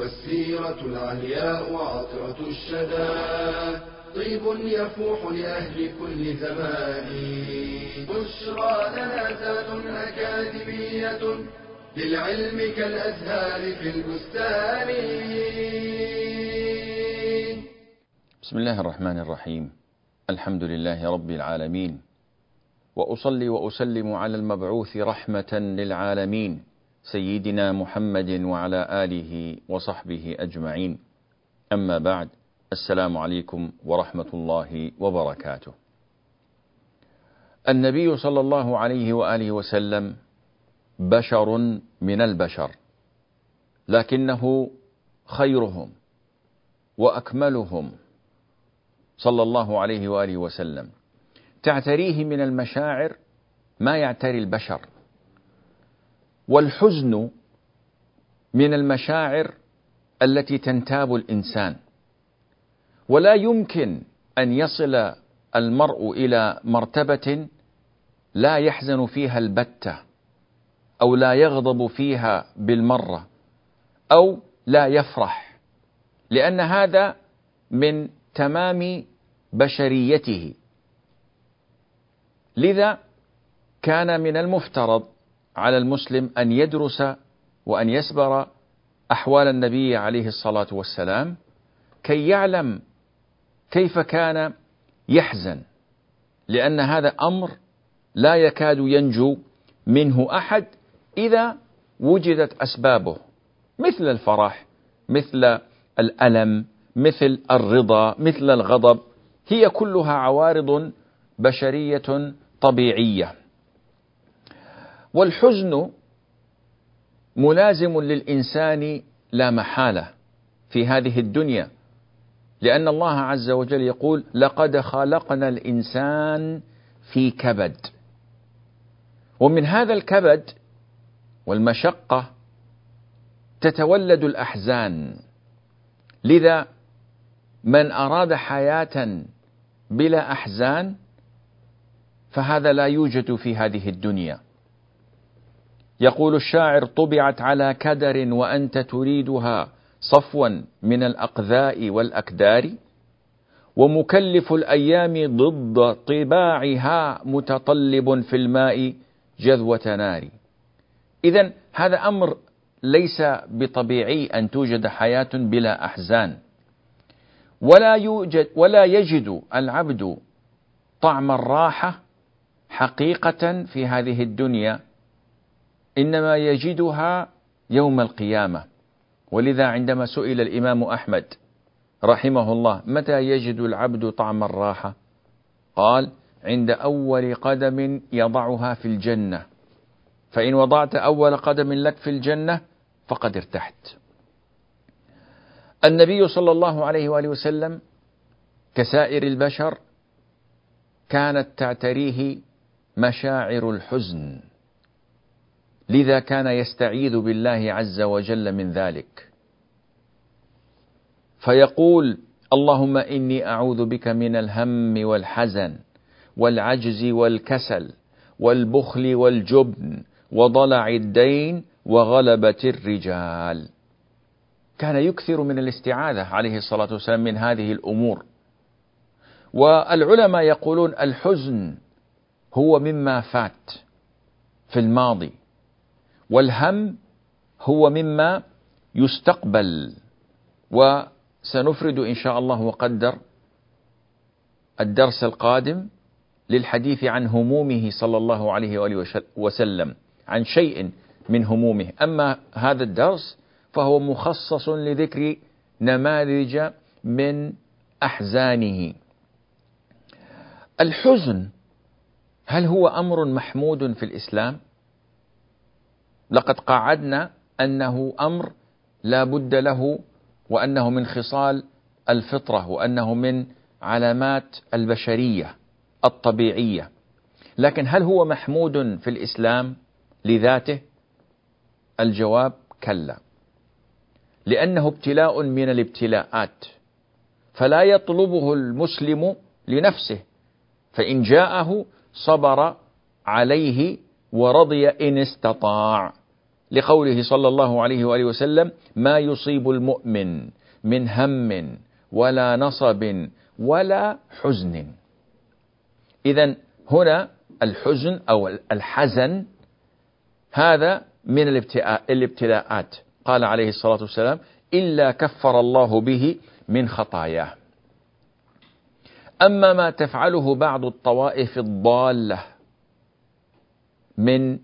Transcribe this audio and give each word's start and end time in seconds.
والسيرة 0.00 0.80
العلياء 0.84 1.74
عطرة 1.74 2.36
الشدى. 2.48 3.12
طيب 4.16 4.42
يفوح 4.64 5.32
لأهل 5.32 5.90
كل 6.00 6.36
زمان. 6.36 7.08
بشرى 8.08 8.76
لنا 8.96 9.34
زاد 9.40 9.86
أكاديمية 9.86 11.20
للعلم 11.96 12.58
كالأزهار 12.76 13.74
في 13.76 13.90
البستان. 13.90 14.88
بسم 18.42 18.58
الله 18.58 18.80
الرحمن 18.80 19.18
الرحيم. 19.18 19.72
الحمد 20.30 20.64
لله 20.64 21.10
رب 21.10 21.30
العالمين. 21.30 22.00
وأصلي 22.96 23.48
وأسلم 23.48 24.12
على 24.12 24.36
المبعوث 24.36 24.96
رحمة 24.96 25.52
للعالمين. 25.52 26.69
سيدنا 27.02 27.72
محمد 27.72 28.30
وعلى 28.30 29.04
آله 29.04 29.56
وصحبه 29.68 30.36
أجمعين. 30.38 30.98
أما 31.72 31.98
بعد 31.98 32.28
السلام 32.72 33.16
عليكم 33.16 33.72
ورحمة 33.84 34.26
الله 34.34 34.92
وبركاته. 34.98 35.72
النبي 37.68 38.16
صلى 38.16 38.40
الله 38.40 38.78
عليه 38.78 39.12
وآله 39.12 39.50
وسلم 39.50 40.16
بشر 40.98 41.58
من 42.00 42.20
البشر 42.20 42.70
لكنه 43.88 44.70
خيرهم 45.26 45.92
وأكملهم 46.98 47.92
صلى 49.18 49.42
الله 49.42 49.80
عليه 49.80 50.08
وآله 50.08 50.36
وسلم. 50.36 50.90
تعتريه 51.62 52.24
من 52.24 52.40
المشاعر 52.40 53.16
ما 53.80 53.96
يعتري 53.96 54.38
البشر. 54.38 54.80
والحزن 56.50 57.30
من 58.54 58.74
المشاعر 58.74 59.54
التي 60.22 60.58
تنتاب 60.58 61.14
الإنسان. 61.14 61.76
ولا 63.08 63.34
يمكن 63.34 64.02
أن 64.38 64.52
يصل 64.52 65.14
المرء 65.56 66.12
إلى 66.12 66.60
مرتبة 66.64 67.46
لا 68.34 68.56
يحزن 68.56 69.06
فيها 69.06 69.38
البتة 69.38 69.98
أو 71.02 71.16
لا 71.16 71.34
يغضب 71.34 71.86
فيها 71.86 72.46
بالمرة 72.56 73.26
أو 74.12 74.38
لا 74.66 74.86
يفرح 74.86 75.58
لأن 76.30 76.60
هذا 76.60 77.16
من 77.70 78.08
تمام 78.34 79.04
بشريته. 79.52 80.54
لذا 82.56 82.98
كان 83.82 84.20
من 84.20 84.36
المفترض 84.36 85.04
على 85.60 85.78
المسلم 85.78 86.30
أن 86.38 86.52
يدرس 86.52 87.02
وأن 87.66 87.88
يسبر 87.88 88.46
أحوال 89.12 89.48
النبي 89.48 89.96
عليه 89.96 90.26
الصلاة 90.26 90.66
والسلام 90.72 91.36
كي 92.02 92.28
يعلم 92.28 92.80
كيف 93.70 93.98
كان 93.98 94.52
يحزن 95.08 95.60
لأن 96.48 96.80
هذا 96.80 97.08
أمر 97.22 97.50
لا 98.14 98.36
يكاد 98.36 98.78
ينجو 98.78 99.36
منه 99.86 100.36
أحد 100.36 100.64
إذا 101.18 101.56
وجدت 102.00 102.62
أسبابه 102.62 103.16
مثل 103.78 104.04
الفرح 104.04 104.66
مثل 105.08 105.58
الألم 105.98 106.64
مثل 106.96 107.40
الرضا 107.50 108.14
مثل 108.18 108.50
الغضب 108.50 109.00
هي 109.48 109.68
كلها 109.68 110.12
عوارض 110.12 110.92
بشرية 111.38 112.32
طبيعية. 112.60 113.34
والحزن 115.14 115.90
ملازم 117.36 118.00
للإنسان 118.00 119.02
لا 119.32 119.50
محالة 119.50 120.10
في 120.70 120.86
هذه 120.86 121.20
الدنيا 121.20 121.68
لأن 122.60 122.88
الله 122.88 123.20
عز 123.20 123.50
وجل 123.50 123.80
يقول 123.80 124.24
لقد 124.34 124.80
خلقنا 124.80 125.48
الإنسان 125.48 126.60
في 127.12 127.30
كبد 127.30 127.76
ومن 129.40 129.64
هذا 129.66 129.92
الكبد 129.92 130.50
والمشقة 131.46 132.30
تتولد 133.60 134.24
الأحزان. 134.24 135.16
لذا 136.24 136.66
من 137.64 137.92
أراد 137.92 138.34
حياة 138.34 139.22
بلا 139.90 140.32
أحزان 140.32 140.94
فهذا 142.30 142.72
لا 142.72 142.86
يوجد 142.86 143.34
في 143.34 143.56
هذه 143.56 143.88
الدنيا. 143.88 144.40
يقول 146.00 146.34
الشاعر 146.34 146.84
طبعت 146.84 147.40
على 147.40 147.74
كدر 147.74 148.34
وأنت 148.34 148.78
تريدها 148.78 149.68
صفوا 150.00 150.48
من 150.82 151.02
الأقذاء 151.02 151.90
والأكدار 151.90 152.70
ومكلف 153.76 154.52
الأيام 154.52 155.36
ضد 155.36 155.96
طباعها 156.06 157.20
متطلب 157.24 158.20
في 158.20 158.36
الماء 158.36 158.94
جذوة 159.40 159.96
نار. 159.96 160.28
اذا 161.24 161.52
هذا 161.72 162.08
أمر 162.08 162.36
ليس 162.82 163.22
بطبيعي 163.48 164.26
أن 164.26 164.50
توجد 164.50 164.86
حياة 164.86 165.28
بلا 165.34 165.84
أحزان. 165.84 166.36
ولا 167.60 167.94
يوجد 167.94 168.48
ولا 168.56 168.84
يجد 168.84 169.42
العبد 169.54 170.16
طعم 171.00 171.30
الراحة 171.30 172.00
حقيقة 172.68 173.62
في 173.62 173.86
هذه 173.86 174.22
الدنيا. 174.22 174.80
إنما 176.00 176.36
يجدها 176.36 177.28
يوم 177.70 178.00
القيامة. 178.00 178.64
ولذا 179.30 179.66
عندما 179.66 180.06
سئل 180.06 180.40
الإمام 180.40 180.82
أحمد 180.82 181.24
رحمه 182.04 182.52
الله 182.52 182.82
متى 182.86 183.20
يجد 183.20 183.60
العبد 183.60 184.10
طعم 184.10 184.44
الراحة؟ 184.44 184.94
قال 185.76 186.10
عند 186.44 186.70
أول 186.70 187.34
قدم 187.34 188.00
يضعها 188.12 188.74
في 188.74 188.88
الجنة. 188.88 189.46
فإن 190.30 190.54
وضعت 190.54 190.94
أول 190.94 191.36
قدم 191.36 191.72
لك 191.72 191.96
في 191.96 192.10
الجنة 192.10 192.60
فقد 193.08 193.36
ارتحت. 193.36 193.96
النبي 195.84 196.28
صلى 196.28 196.50
الله 196.50 196.84
عليه 196.84 197.08
وآله 197.08 197.28
وسلم 197.28 197.80
كسائر 198.74 199.22
البشر 199.22 199.78
كانت 201.08 201.48
تعتريه 201.56 202.38
مشاعر 202.96 203.70
الحزن. 203.70 204.49
لذا 205.90 206.20
كان 206.20 206.46
يستعيذ 206.46 207.18
بالله 207.18 207.72
عز 207.72 208.00
وجل 208.00 208.52
من 208.54 208.70
ذلك. 208.70 209.28
فيقول 211.38 212.18
اللهم 212.52 212.96
إني 212.96 213.46
أعوذ 213.46 213.86
بك 213.86 214.08
من 214.08 214.36
الهم 214.36 215.04
والحزن 215.04 215.76
والعجز 216.36 217.04
والكسل 217.04 217.92
والبخل 218.38 219.14
والجبن 219.14 220.02
وضلع 220.32 220.88
الدين 220.88 221.64
وغلبة 221.86 222.62
الرجال. 222.64 223.68
كان 224.78 224.96
يكثر 224.96 225.42
من 225.42 225.58
الاستعاذة 225.58 226.22
عليه 226.22 226.56
الصلاة 226.56 226.92
والسلام 226.92 227.24
من 227.24 227.36
هذه 227.36 227.72
الأمور. 227.72 228.24
والعلماء 229.54 230.42
يقولون 230.42 230.90
الحزن 230.90 231.74
هو 232.54 232.78
مما 232.78 233.20
فات 233.20 233.70
في 234.68 234.80
الماضي. 234.80 235.39
والهم 236.30 236.96
هو 237.60 237.90
مما 237.90 238.42
يستقبل 238.94 239.92
وسنفرد 240.70 241.98
إن 241.98 242.14
شاء 242.14 242.38
الله 242.38 242.60
وقدر 242.60 243.18
الدرس 244.80 245.24
القادم 245.24 245.88
للحديث 246.50 247.04
عن 247.04 247.26
همومه 247.26 247.90
صلى 247.90 248.16
الله 248.16 248.52
عليه 248.52 248.78
وآله 248.78 249.22
وسلم 249.36 249.94
عن 250.28 250.44
شيء 250.44 250.90
من 251.28 251.44
همومه. 251.44 251.92
أما 252.02 252.36
هذا 252.54 252.82
الدرس 252.82 253.38
فهو 253.72 253.98
مخصص 253.98 254.68
لذكر 254.68 255.36
نماذج 255.80 256.72
من 257.04 257.52
أحزانه. 258.02 258.94
الحزن 260.80 261.48
هل 262.46 262.64
هو 262.64 262.88
أمر 262.88 263.24
محمود 263.24 263.92
في 263.92 264.02
الإسلام؟ 264.02 264.58
لقد 266.30 266.60
قعدنا 266.60 267.30
أنه 267.60 268.14
أمر 268.20 268.52
لا 269.02 269.24
بد 269.24 269.54
له 269.54 269.98
وأنه 270.50 270.90
من 270.90 271.06
خصال 271.06 271.64
الفطرة 272.08 272.68
وأنه 272.68 273.14
من 273.14 273.46
علامات 273.82 274.56
البشرية 274.74 275.56
الطبيعية. 276.04 276.90
لكن 277.58 277.84
هل 277.88 278.02
هو 278.02 278.24
محمود 278.24 278.98
في 278.98 279.10
الإسلام 279.10 279.76
لذاته؟ 280.24 280.80
الجواب 282.00 282.52
كلا. 282.82 283.18
لأنه 284.46 284.88
ابتلاء 284.88 285.42
من 285.42 285.68
الابتلاءات. 285.70 286.64
فلا 287.54 287.82
يطلبه 287.82 288.52
المسلم 288.52 289.36
لنفسه. 289.68 290.20
فإن 290.92 291.22
جاءه 291.22 291.84
صبر 292.12 292.76
عليه 293.26 293.98
ورضي 294.32 294.88
إن 294.88 295.18
استطاع. 295.18 296.12
لقوله 296.70 297.22
صلى 297.22 297.48
الله 297.48 297.82
عليه 297.82 298.04
وآله 298.04 298.24
وسلم 298.24 298.72
ما 298.96 299.18
يصيب 299.18 299.70
المؤمن 299.70 300.50
من 300.84 301.08
هم 301.08 301.78
ولا 302.12 302.56
نصب 302.56 303.28
ولا 303.58 304.18
حزن. 304.40 304.86
إذا 306.26 306.56
هنا 306.90 307.28
الحزن 307.62 308.20
أو 308.28 308.48
الحزن 308.72 309.44
هذا 310.52 311.02
من 311.24 311.48
الابتلاءات. 312.10 312.96
قال 313.24 313.44
عليه 313.44 313.68
الصلاة 313.68 314.00
والسلام 314.00 314.38
إلا 314.74 315.10
كفر 315.10 315.60
الله 315.60 316.00
به 316.00 316.36
من 316.68 316.88
خطاياه. 316.88 317.54
أما 319.42 319.72
ما 319.72 319.90
تفعله 319.90 320.54
بعض 320.54 320.84
الطوائف 320.84 321.58
الضالة 321.58 322.44
من 324.18 324.58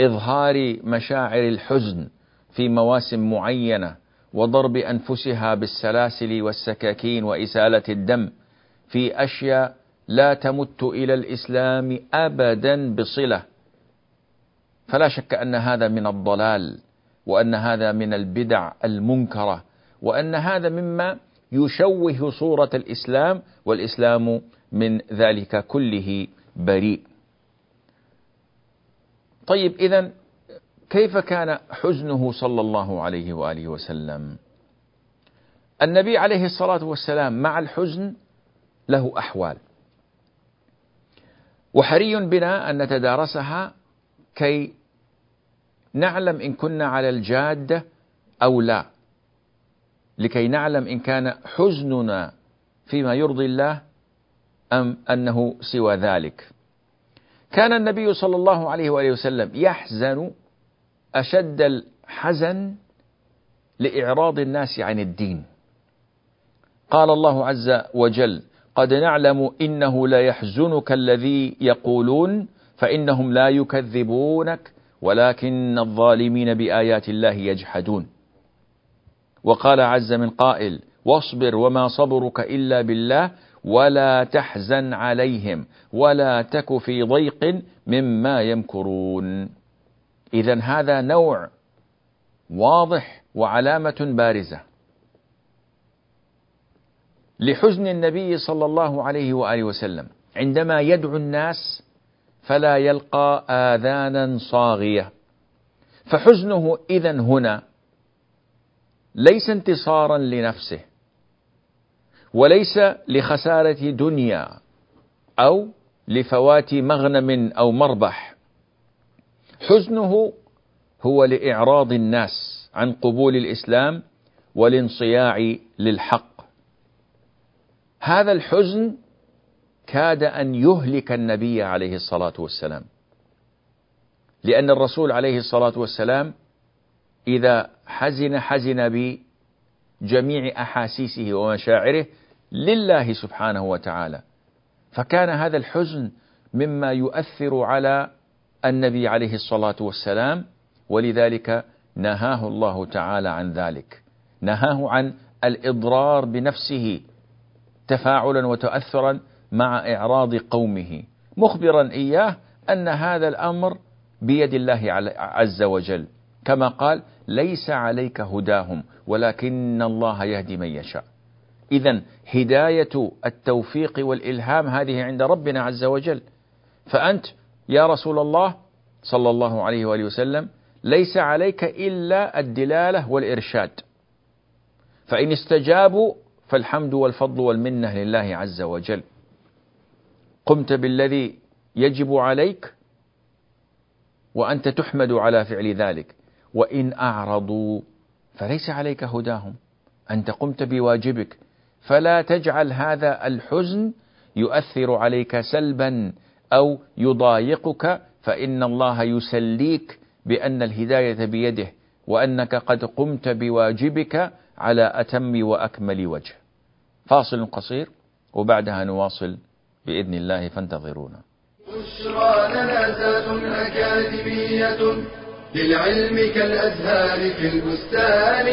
إظهار 0.00 0.76
مشاعر 0.84 1.48
الحزن 1.48 2.08
في 2.52 2.68
مواسم 2.68 3.30
معينة 3.30 3.96
وضرب 4.32 4.76
أنفسها 4.76 5.54
بالسلاسل 5.54 6.42
والسكاكين 6.42 7.24
وإسالة 7.24 7.82
الدم 7.88 8.30
في 8.88 9.24
أشياء 9.24 9.76
لا 10.08 10.34
تمت 10.34 10.82
إلى 10.82 11.14
الإسلام 11.14 11.98
أبدا 12.14 12.94
بصلة. 12.94 13.42
فلا 14.88 15.08
شك 15.08 15.34
أن 15.34 15.54
هذا 15.54 15.88
من 15.88 16.06
الضلال 16.06 16.78
وأن 17.26 17.54
هذا 17.54 17.92
من 17.92 18.14
البدع 18.14 18.72
المنكرة 18.84 19.64
وأن 20.02 20.34
هذا 20.34 20.68
مما 20.68 21.16
يشوه 21.52 22.30
صورة 22.30 22.70
الإسلام 22.74 23.42
والإسلام 23.64 24.40
من 24.72 25.00
ذلك 25.12 25.66
كله 25.66 26.26
بريء. 26.56 27.00
طيب 29.46 29.74
إذا 29.74 30.10
كيف 30.90 31.16
كان 31.16 31.58
حزنه 31.70 32.32
صلى 32.32 32.60
الله 32.60 33.02
عليه 33.02 33.32
وآله 33.32 33.68
وسلم؟ 33.68 34.36
النبي 35.82 36.18
عليه 36.18 36.46
الصلاة 36.46 36.84
والسلام 36.84 37.42
مع 37.42 37.58
الحزن 37.58 38.14
له 38.88 39.12
أحوال. 39.18 39.56
وحري 41.74 42.26
بنا 42.26 42.70
أن 42.70 42.82
نتدارسها 42.82 43.72
كي 44.34 44.74
نعلم 45.94 46.40
إن 46.40 46.54
كنا 46.54 46.86
على 46.86 47.08
الجادة 47.08 47.84
أو 48.42 48.60
لا. 48.60 48.86
لكي 50.18 50.48
نعلم 50.48 50.86
إن 50.86 50.98
كان 51.00 51.34
حزننا 51.44 52.32
فيما 52.86 53.14
يرضي 53.14 53.44
الله 53.46 53.82
أم 54.72 54.96
أنه 55.10 55.56
سوى 55.60 55.94
ذلك. 55.96 56.50
كان 57.52 57.72
النبي 57.72 58.14
صلى 58.14 58.36
الله 58.36 58.70
عليه 58.70 58.90
وآله 58.90 59.10
وسلم 59.10 59.50
يحزن 59.54 60.30
أشد 61.14 61.60
الحزن 61.60 62.74
لإعراض 63.78 64.38
الناس 64.38 64.80
عن 64.80 64.98
الدين. 64.98 65.44
قال 66.90 67.10
الله 67.10 67.46
عز 67.46 67.70
وجل 67.94 68.42
قد 68.74 68.94
نعلم 68.94 69.50
إنه 69.60 70.08
لا 70.08 70.20
يحزنك 70.20 70.92
الذي 70.92 71.56
يقولون 71.60 72.48
فإنهم 72.76 73.32
لا 73.32 73.48
يكذبونك 73.48 74.72
ولكن 75.02 75.78
الظالمين 75.78 76.54
بآيات 76.54 77.08
الله 77.08 77.32
يجحدون. 77.32 78.06
وقال 79.44 79.80
عز 79.80 80.12
من 80.12 80.30
قائل 80.30 80.80
واصبر 81.04 81.56
وما 81.56 81.88
صبرك 81.88 82.40
إلا 82.40 82.82
بالله 82.82 83.30
ولا 83.64 84.24
تحزن 84.24 84.92
عليهم 84.92 85.66
ولا 85.92 86.42
تك 86.42 86.78
في 86.78 87.02
ضيق 87.02 87.62
مما 87.86 88.42
يمكرون. 88.42 89.48
إذا 90.34 90.60
هذا 90.60 91.00
نوع 91.00 91.48
واضح 92.50 93.22
وعلامة 93.34 93.96
بارزة. 94.00 94.60
لحزن 97.40 97.86
النبي 97.86 98.38
صلى 98.38 98.64
الله 98.64 99.02
عليه 99.02 99.32
وآله 99.32 99.62
وسلم 99.62 100.08
عندما 100.36 100.80
يدعو 100.80 101.16
الناس 101.16 101.82
فلا 102.42 102.76
يلقى 102.76 103.44
آذانا 103.50 104.38
صاغية. 104.38 105.12
فحزنه 106.04 106.78
إذا 106.90 107.20
هنا 107.20 107.62
ليس 109.14 109.50
انتصارا 109.50 110.18
لنفسه 110.18 110.80
وليس 112.34 112.78
لخسارة 113.08 113.90
دنيا 113.90 114.48
أو 115.38 115.68
لفوات 116.08 116.74
مغنم 116.74 117.52
أو 117.52 117.72
مربح. 117.72 118.34
حزنه 119.68 120.32
هو 121.02 121.24
لإعراض 121.24 121.92
الناس 121.92 122.68
عن 122.74 122.92
قبول 122.92 123.36
الإسلام 123.36 124.02
والانصياع 124.54 125.56
للحق. 125.78 126.32
هذا 128.00 128.32
الحزن 128.32 128.96
كاد 129.86 130.22
أن 130.22 130.54
يهلك 130.54 131.12
النبي 131.12 131.62
عليه 131.62 131.94
الصلاة 131.94 132.32
والسلام 132.38 132.84
لأن 134.44 134.70
الرسول 134.70 135.12
عليه 135.12 135.38
الصلاة 135.38 135.78
والسلام 135.78 136.34
إذا 137.28 137.70
حزن 137.86 138.40
حزن 138.40 138.88
بجميع 140.02 140.62
أحاسيسه 140.62 141.34
ومشاعره 141.34 142.06
لله 142.52 143.12
سبحانه 143.12 143.62
وتعالى. 143.62 144.20
فكان 144.92 145.28
هذا 145.28 145.56
الحزن 145.56 146.10
مما 146.54 146.92
يؤثر 146.92 147.62
على 147.62 148.10
النبي 148.64 149.08
عليه 149.08 149.34
الصلاة 149.34 149.76
والسلام 149.80 150.44
ولذلك 150.88 151.64
نهاه 151.96 152.48
الله 152.48 152.86
تعالى 152.86 153.28
عن 153.28 153.52
ذلك. 153.52 154.02
نهاه 154.40 154.90
عن 154.90 155.14
الإضرار 155.44 156.24
بنفسه 156.24 157.00
تفاعلا 157.88 158.46
وتأثرا 158.46 159.20
مع 159.52 159.94
إعراض 159.94 160.34
قومه. 160.34 161.02
مخبرا 161.36 161.90
إياه 161.90 162.36
أن 162.70 162.88
هذا 162.88 163.28
الأمر 163.28 163.78
بيد 164.22 164.54
الله 164.54 165.12
عز 165.16 165.62
وجل. 165.62 166.06
كما 166.44 166.68
قال 166.68 167.02
ليس 167.28 167.70
عليك 167.70 168.20
هداهم 168.20 168.84
ولكن 169.06 169.82
الله 169.82 170.24
يهدي 170.24 170.56
من 170.56 170.68
يشاء. 170.68 171.11
إذا 171.72 172.02
هداية 172.34 173.12
التوفيق 173.26 173.92
والإلهام 173.98 174.66
هذه 174.66 175.02
عند 175.02 175.22
ربنا 175.22 175.62
عز 175.62 175.84
وجل. 175.84 176.20
فأنت 176.86 177.26
يا 177.68 177.86
رسول 177.86 178.18
الله 178.18 178.54
صلى 179.02 179.30
الله 179.30 179.62
عليه 179.62 179.86
وآله 179.86 180.04
وسلم 180.04 180.48
ليس 180.84 181.16
عليك 181.16 181.64
إلا 181.64 182.40
الدلالة 182.40 183.10
والإرشاد. 183.10 183.70
فإن 185.06 185.32
استجابوا 185.32 186.14
فالحمد 186.48 186.94
والفضل 186.94 187.40
والمنة 187.40 187.94
لله 187.94 188.36
عز 188.36 188.62
وجل. 188.62 189.02
قمت 190.46 190.72
بالذي 190.72 191.38
يجب 191.76 192.14
عليك 192.14 192.74
وأنت 194.34 194.68
تحمد 194.68 195.12
على 195.12 195.44
فعل 195.44 195.74
ذلك. 195.74 196.14
وإن 196.54 196.92
أعرضوا 196.92 197.80
فليس 198.34 198.70
عليك 198.70 199.04
هداهم. 199.04 199.54
أنت 200.10 200.30
قمت 200.30 200.62
بواجبك. 200.62 201.38
فلا 201.82 202.22
تجعل 202.22 202.72
هذا 202.72 203.26
الحزن 203.26 203.92
يؤثر 204.36 204.94
عليك 204.94 205.40
سلبا 205.40 206.12
أو 206.52 206.78
يضايقك 206.98 208.00
فإن 208.22 208.62
الله 208.62 209.02
يسليك 209.02 209.98
بأن 210.26 210.62
الهداية 210.62 211.24
بيده 211.24 211.66
وأنك 212.06 212.54
قد 212.54 212.84
قمت 212.84 213.28
بواجبك 213.28 214.32
على 214.58 214.92
أتم 214.94 215.42
وأكمل 215.44 216.06
وجه. 216.06 216.34
فاصل 217.06 217.46
قصير 217.46 217.88
وبعدها 218.32 218.84
نواصل 218.84 219.36
بإذن 219.86 220.14
الله 220.14 220.48
فانتظرونا. 220.48 221.20
بشرى 221.68 222.48
لنا 222.48 223.66
أكاديمية 223.66 224.78
للعلم 225.54 226.16
كالأزهار 226.34 227.30
في 227.34 227.48
البستان. 227.48 228.46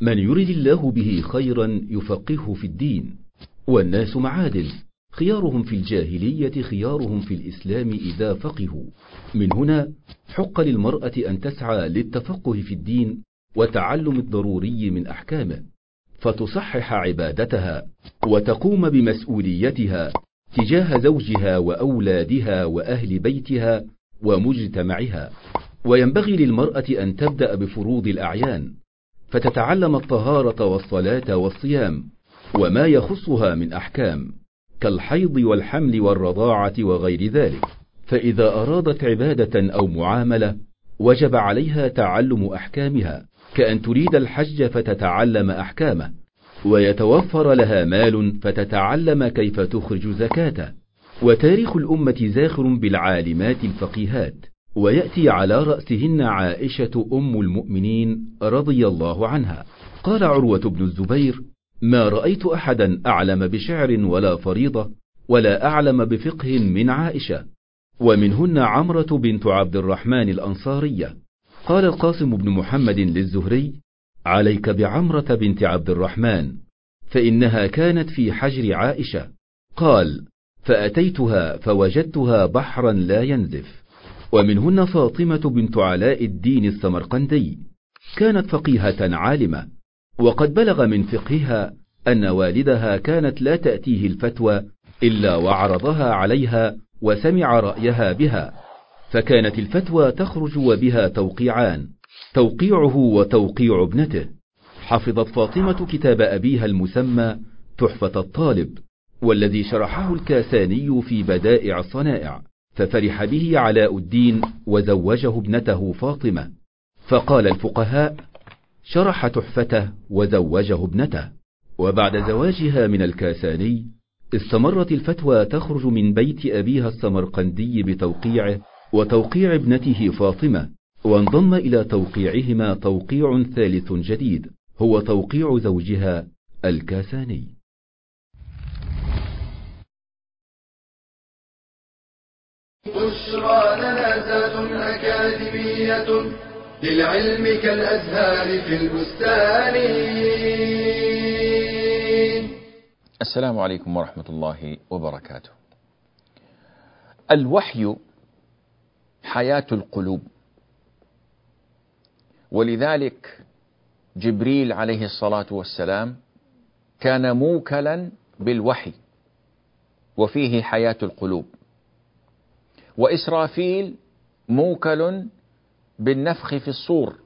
من 0.00 0.18
يرد 0.18 0.50
الله 0.50 0.90
به 0.90 1.20
خيرا 1.20 1.80
يفقهه 1.88 2.54
في 2.54 2.66
الدين. 2.66 3.16
والناس 3.66 4.16
معادن 4.16 4.66
خيارهم 5.12 5.62
في 5.62 5.76
الجاهلية 5.76 6.62
خيارهم 6.62 7.20
في 7.20 7.34
الإسلام 7.34 7.90
إذا 7.90 8.34
فقهوا. 8.34 8.84
من 9.34 9.52
هنا 9.52 9.92
حق 10.28 10.60
للمرأة 10.60 11.12
أن 11.28 11.40
تسعى 11.40 11.88
للتفقه 11.88 12.52
في 12.52 12.74
الدين 12.74 13.22
وتعلم 13.56 14.18
الضروري 14.18 14.90
من 14.90 15.06
أحكامه 15.06 15.62
فتصحح 16.18 16.92
عبادتها 16.92 17.82
وتقوم 18.26 18.90
بمسؤوليتها 18.90 20.12
تجاه 20.56 20.98
زوجها 20.98 21.58
وأولادها 21.58 22.64
وأهل 22.64 23.18
بيتها 23.18 23.84
ومجتمعها. 24.22 25.30
وينبغي 25.84 26.36
للمرأة 26.36 26.84
أن 26.90 27.16
تبدأ 27.16 27.54
بفروض 27.54 28.06
الأعيان 28.06 28.74
فتتعلم 29.34 29.96
الطهارة 29.96 30.64
والصلاة 30.64 31.36
والصيام 31.36 32.04
وما 32.58 32.86
يخصها 32.86 33.54
من 33.54 33.72
أحكام 33.72 34.32
كالحيض 34.80 35.36
والحمل 35.36 36.00
والرضاعة 36.00 36.72
وغير 36.78 37.22
ذلك. 37.26 37.64
فإذا 38.06 38.48
أرادت 38.48 39.04
عبادة 39.04 39.74
أو 39.74 39.86
معاملة 39.86 40.56
وجب 40.98 41.36
عليها 41.36 41.88
تعلم 41.88 42.44
أحكامها. 42.44 43.26
كأن 43.54 43.82
تريد 43.82 44.14
الحج 44.14 44.66
فتتعلم 44.66 45.50
أحكامه. 45.50 46.12
ويتوفر 46.64 47.52
لها 47.54 47.84
مال 47.84 48.32
فتتعلم 48.42 49.28
كيف 49.28 49.60
تخرج 49.60 50.08
زكاته. 50.08 50.72
وتاريخ 51.22 51.76
الأمة 51.76 52.30
زاخر 52.34 52.62
بالعالمات 52.62 53.64
الفقيهات. 53.64 54.53
ويأتي 54.76 55.28
على 55.28 55.62
رأسهن 55.62 56.20
عائشة 56.20 57.08
أم 57.12 57.40
المؤمنين 57.40 58.24
رضي 58.42 58.86
الله 58.86 59.28
عنها. 59.28 59.64
قال 60.02 60.24
عروة 60.24 60.58
بن 60.58 60.82
الزبير 60.82 61.42
ما 61.82 62.08
رأيت 62.08 62.46
أحدا 62.46 63.00
أعلم 63.06 63.46
بشعر 63.46 64.00
ولا 64.00 64.36
فريضة 64.36 64.90
ولا 65.28 65.66
أعلم 65.66 66.04
بفقه 66.04 66.58
من 66.58 66.90
عائشة. 66.90 67.44
ومنهن 68.00 68.58
عمرة 68.58 69.18
بنت 69.18 69.46
عبد 69.46 69.76
الرحمن 69.76 70.28
الأنصارية. 70.28 71.16
قال 71.66 71.84
القاسم 71.84 72.36
بن 72.36 72.50
محمد 72.50 72.98
للزهري 72.98 73.72
عليك 74.26 74.68
بعمرة 74.68 75.34
بنت 75.34 75.62
عبد 75.62 75.90
الرحمن 75.90 76.52
فإنها 77.06 77.66
كانت 77.66 78.10
في 78.10 78.32
حجر 78.32 78.74
عائشة. 78.74 79.28
قال 79.76 80.24
فأتيتها 80.62 81.56
فوجدتها 81.56 82.46
بحرا 82.46 82.92
لا 82.92 83.22
ينزف. 83.22 83.83
ومنهن 84.34 84.84
فاطمة 84.84 85.36
بنت 85.36 85.78
علاء 85.78 86.24
الدين 86.24 86.64
السمرقندي 86.64 87.58
كانت 88.16 88.46
فقيهة 88.46 89.16
عالمة 89.16 89.68
وقد 90.18 90.54
بلغ 90.54 90.86
من 90.86 91.02
فقهها 91.02 91.72
أن 92.08 92.24
والدها 92.24 92.96
كانت 92.96 93.42
لا 93.42 93.56
تأتيه 93.56 94.06
الفتوى 94.06 94.62
إلا 95.02 95.36
وعرضها 95.36 96.12
عليها 96.12 96.76
وسمع 97.02 97.60
رأيها 97.60 98.12
بها 98.12 98.54
فكانت 99.10 99.58
الفتوى 99.58 100.12
تخرج 100.12 100.58
وبها 100.58 101.08
توقيعان 101.08 101.88
توقيعه 102.34 102.96
وتوقيع 102.96 103.82
ابنته. 103.82 104.26
حفظت 104.80 105.28
فاطمة 105.28 105.86
كتاب 105.86 106.20
أبيها 106.20 106.64
المسمى 106.64 107.36
تحفة 107.78 108.20
الطالب 108.20 108.78
والذي 109.22 109.64
شرحه 109.64 110.14
الكاساني 110.14 111.02
في 111.02 111.22
بدائع 111.22 111.78
الصنائع. 111.78 112.42
ففرح 112.74 113.24
به 113.24 113.58
علاء 113.58 113.96
الدين 113.96 114.40
وزوجه 114.66 115.38
ابنته 115.38 115.92
فاطمة. 115.92 116.50
فقال 117.08 117.46
الفقهاء 117.46 118.16
شرح 118.84 119.26
تحفته 119.26 119.88
وزوجه 120.10 120.84
ابنته. 120.84 121.30
وبعد 121.78 122.26
زواجها 122.26 122.86
من 122.86 123.02
الكاساني 123.02 123.86
استمرت 124.34 124.92
الفتوى 124.92 125.44
تخرج 125.44 125.86
من 125.86 126.14
بيت 126.14 126.46
أبيها 126.46 126.88
السمرقندي 126.88 127.82
بتوقيعه 127.82 128.60
وتوقيع 128.92 129.54
ابنته 129.54 130.10
فاطمة 130.10 130.70
وانضم 131.04 131.54
إلى 131.54 131.84
توقيعهما 131.84 132.74
توقيع 132.74 133.42
ثالث 133.42 133.92
جديد 133.92 134.46
هو 134.78 135.00
توقيع 135.00 135.58
زوجها 135.58 136.26
الكاساني. 136.64 137.53
بشرى 142.86 143.76
لنا 143.76 144.16
أكاديمية 144.94 146.06
للعلم 146.82 147.44
كالأزهار 147.62 148.62
في 148.62 148.76
البستان. 148.76 149.74
السلام 153.20 153.58
عليكم 153.58 153.96
ورحمة 153.96 154.24
الله 154.28 154.76
وبركاته. 154.90 155.50
الوحي 157.30 157.96
حياة 159.22 159.66
القلوب. 159.72 160.22
ولذلك 162.52 163.38
جبريل 164.16 164.72
عليه 164.72 165.04
الصلاة 165.04 165.46
والسلام 165.50 166.16
كان 167.00 167.36
موكلا 167.36 168.10
بالوحي 168.40 168.92
وفيه 170.16 170.62
حياة 170.62 170.96
القلوب. 171.02 171.46
وإسرافيل 172.98 173.94
موكل 174.48 175.26
بالنفخ 175.98 176.56
في 176.56 176.68
الصور 176.68 177.18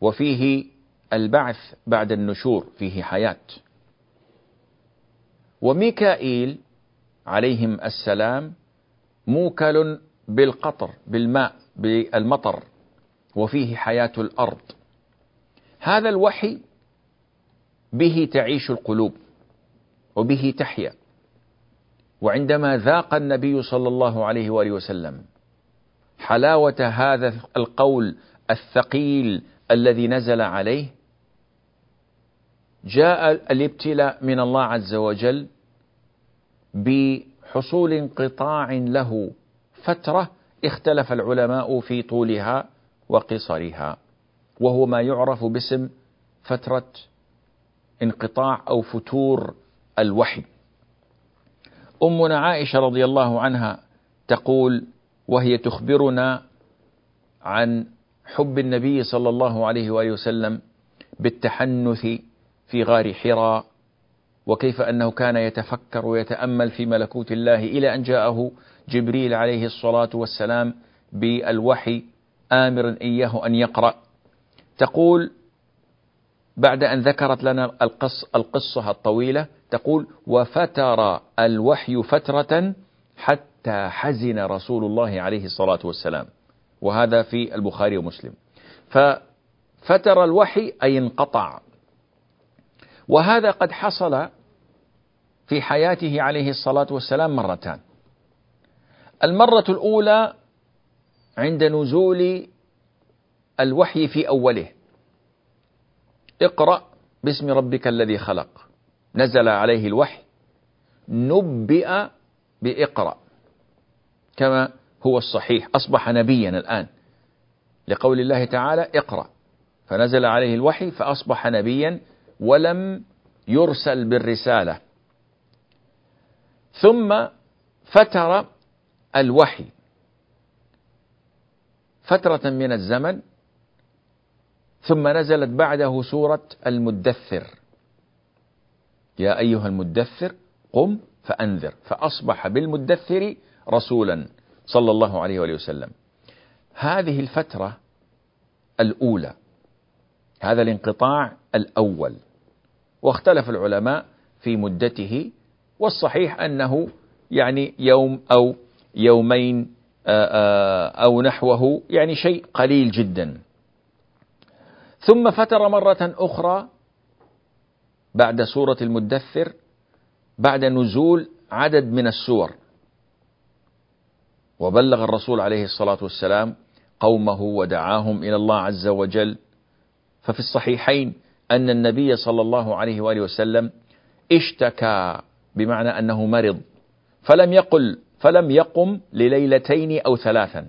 وفيه 0.00 0.64
البعث 1.12 1.56
بعد 1.86 2.12
النشور 2.12 2.66
فيه 2.78 3.02
حياة. 3.02 3.40
وميكائيل 5.62 6.58
عليهم 7.26 7.80
السلام 7.80 8.54
موكل 9.26 10.00
بالقطر 10.28 10.90
بالماء 11.06 11.54
بالمطر 11.76 12.64
وفيه 13.36 13.76
حياة 13.76 14.12
الأرض. 14.18 14.60
هذا 15.78 16.08
الوحي 16.08 16.58
به 17.92 18.28
تعيش 18.32 18.70
القلوب 18.70 19.12
وبه 20.16 20.54
تحيا. 20.58 20.92
وعندما 22.20 22.76
ذاق 22.76 23.14
النبي 23.14 23.62
صلى 23.62 23.88
الله 23.88 24.24
عليه 24.24 24.50
وآله 24.50 24.70
وسلم 24.70 25.22
حلاوة 26.18 26.80
هذا 26.80 27.34
القول 27.56 28.16
الثقيل 28.50 29.42
الذي 29.70 30.08
نزل 30.08 30.40
عليه؟ 30.40 30.86
جاء 32.84 33.32
الابتلاء 33.52 34.18
من 34.24 34.40
الله 34.40 34.62
عز 34.62 34.94
وجل 34.94 35.46
بحصول 36.74 37.92
انقطاع 37.92 38.72
له 38.72 39.30
فترة 39.82 40.30
اختلف 40.64 41.12
العلماء 41.12 41.80
في 41.80 42.02
طولها 42.02 42.68
وقصرها 43.08 43.96
وهو 44.60 44.86
ما 44.86 45.00
يعرف 45.00 45.44
باسم 45.44 45.88
فترة 46.42 46.86
انقطاع 48.02 48.62
أو 48.68 48.82
فتور 48.82 49.54
الوحي. 49.98 50.44
أمنا 52.02 52.38
عائشة 52.38 52.78
رضي 52.78 53.04
الله 53.04 53.40
عنها 53.40 53.80
تقول 54.28 54.84
وهي 55.28 55.58
تخبرنا 55.58 56.42
عن 57.42 57.86
حب 58.24 58.58
النبي 58.58 59.02
صلى 59.02 59.28
الله 59.28 59.66
عليه 59.66 59.90
وآله 59.90 60.12
وسلم 60.12 60.60
بالتحنث 61.20 62.06
في 62.66 62.82
غار 62.82 63.12
حراء 63.12 63.64
وكيف 64.46 64.80
أنه 64.80 65.10
كان 65.10 65.36
يتفكر 65.36 66.06
ويتأمل 66.06 66.70
في 66.70 66.86
ملكوت 66.86 67.32
الله 67.32 67.64
إلى 67.64 67.94
أن 67.94 68.02
جاءه 68.02 68.50
جبريل 68.88 69.34
عليه 69.34 69.66
الصلاة 69.66 70.10
والسلام 70.14 70.74
بالوحي 71.12 72.04
آمرا 72.52 72.96
إياه 73.00 73.46
أن 73.46 73.54
يقرأ. 73.54 73.94
تقول 74.78 75.30
بعد 76.56 76.84
أن 76.84 77.00
ذكرت 77.00 77.44
لنا 77.44 77.72
القص 77.82 78.24
القصة 78.34 78.90
الطويلة 78.90 79.46
تقول 79.70 80.06
وفتر 80.26 81.20
الوحي 81.38 82.02
فترة 82.02 82.74
حتى 83.16 83.88
حزن 83.88 84.38
رسول 84.38 84.84
الله 84.84 85.20
عليه 85.20 85.44
الصلاة 85.44 85.78
والسلام. 85.84 86.26
وهذا 86.80 87.22
في 87.22 87.54
البخاري 87.54 87.96
ومسلم. 87.96 88.32
ففتر 88.88 90.24
الوحي 90.24 90.72
أي 90.82 90.98
انقطع. 90.98 91.60
وهذا 93.08 93.50
قد 93.50 93.72
حصل 93.72 94.28
في 95.46 95.62
حياته 95.62 96.22
عليه 96.22 96.50
الصلاة 96.50 96.86
والسلام 96.90 97.36
مرتان. 97.36 97.80
المرة 99.24 99.64
الأولى 99.68 100.34
عند 101.38 101.64
نزول 101.64 102.46
الوحي 103.60 104.08
في 104.08 104.28
أوله. 104.28 104.68
اقرأ 106.42 106.82
باسم 107.24 107.50
ربك 107.50 107.88
الذي 107.88 108.18
خلق. 108.18 108.69
نزل 109.14 109.48
عليه 109.48 109.86
الوحي 109.86 110.22
نبئ 111.08 112.06
بإقرأ 112.62 113.18
كما 114.36 114.72
هو 115.06 115.18
الصحيح. 115.18 115.68
أصبح 115.74 116.08
نبيا 116.08 116.50
الآن 116.50 116.86
لقول 117.88 118.20
الله 118.20 118.44
تعالى 118.44 118.88
اقرأ. 118.94 119.28
فنزل 119.86 120.24
عليه 120.24 120.54
الوحي 120.54 120.90
فأصبح 120.90 121.46
نبيا 121.46 122.00
ولم 122.40 123.04
يرسل 123.48 124.04
بالرسالة. 124.04 124.80
ثم 126.82 127.26
فتر 127.84 128.46
الوحي. 129.16 129.64
فترة 132.02 132.50
من 132.50 132.72
الزمن 132.72 133.20
ثم 134.82 135.08
نزلت 135.08 135.48
بعده 135.48 136.02
سورة 136.02 136.42
المدثر. 136.66 137.59
يا 139.20 139.38
أيها 139.38 139.66
المدثر 139.68 140.32
قم 140.72 140.98
فأنذر. 141.22 141.74
فأصبح 141.84 142.48
بالمدثر 142.48 143.34
رسولا 143.68 144.26
صلى 144.66 144.90
الله 144.90 145.20
عليه 145.20 145.40
وآله 145.40 145.54
وسلم. 145.54 145.90
هذه 146.74 147.20
الفترة 147.20 147.76
الأولى 148.80 149.34
هذا 150.40 150.62
الانقطاع 150.62 151.32
الأول 151.54 152.14
واختلف 153.02 153.50
العلماء 153.50 154.04
في 154.40 154.56
مدته 154.56 155.30
والصحيح 155.78 156.40
أنه 156.40 156.88
يعني 157.30 157.74
يوم 157.78 158.20
أو 158.32 158.54
يومين 158.94 159.74
أو 160.06 161.22
نحوه 161.22 161.82
يعني 161.90 162.14
شيء 162.14 162.44
قليل 162.54 162.90
جدا. 162.90 163.38
ثم 165.00 165.30
فتر 165.30 165.68
مرة 165.68 166.14
أخرى 166.18 166.68
بعد 168.14 168.42
سورة 168.42 168.76
المدثر 168.80 169.52
بعد 170.38 170.64
نزول 170.64 171.28
عدد 171.52 171.84
من 171.84 172.06
السور. 172.06 172.54
وبلغ 174.58 175.04
الرسول 175.04 175.40
عليه 175.40 175.64
الصلاة 175.64 175.98
والسلام 176.02 176.56
قومه 177.00 177.42
ودعاهم 177.42 178.22
إلى 178.22 178.36
الله 178.36 178.56
عز 178.56 178.86
وجل. 178.86 179.36
ففي 180.22 180.38
الصحيحين 180.38 181.14
أن 181.50 181.70
النبي 181.70 182.16
صلى 182.16 182.40
الله 182.40 182.76
عليه 182.76 183.00
وآله 183.00 183.20
وسلم 183.20 183.70
اشتكى 184.32 185.20
بمعنى 185.56 185.88
أنه 185.98 186.26
مرض 186.26 186.60
فلم 187.22 187.52
يقل 187.52 187.98
فلم 188.18 188.50
يقم 188.50 189.00
لليلتين 189.12 190.00
أو 190.00 190.16
ثلاثا. 190.16 190.66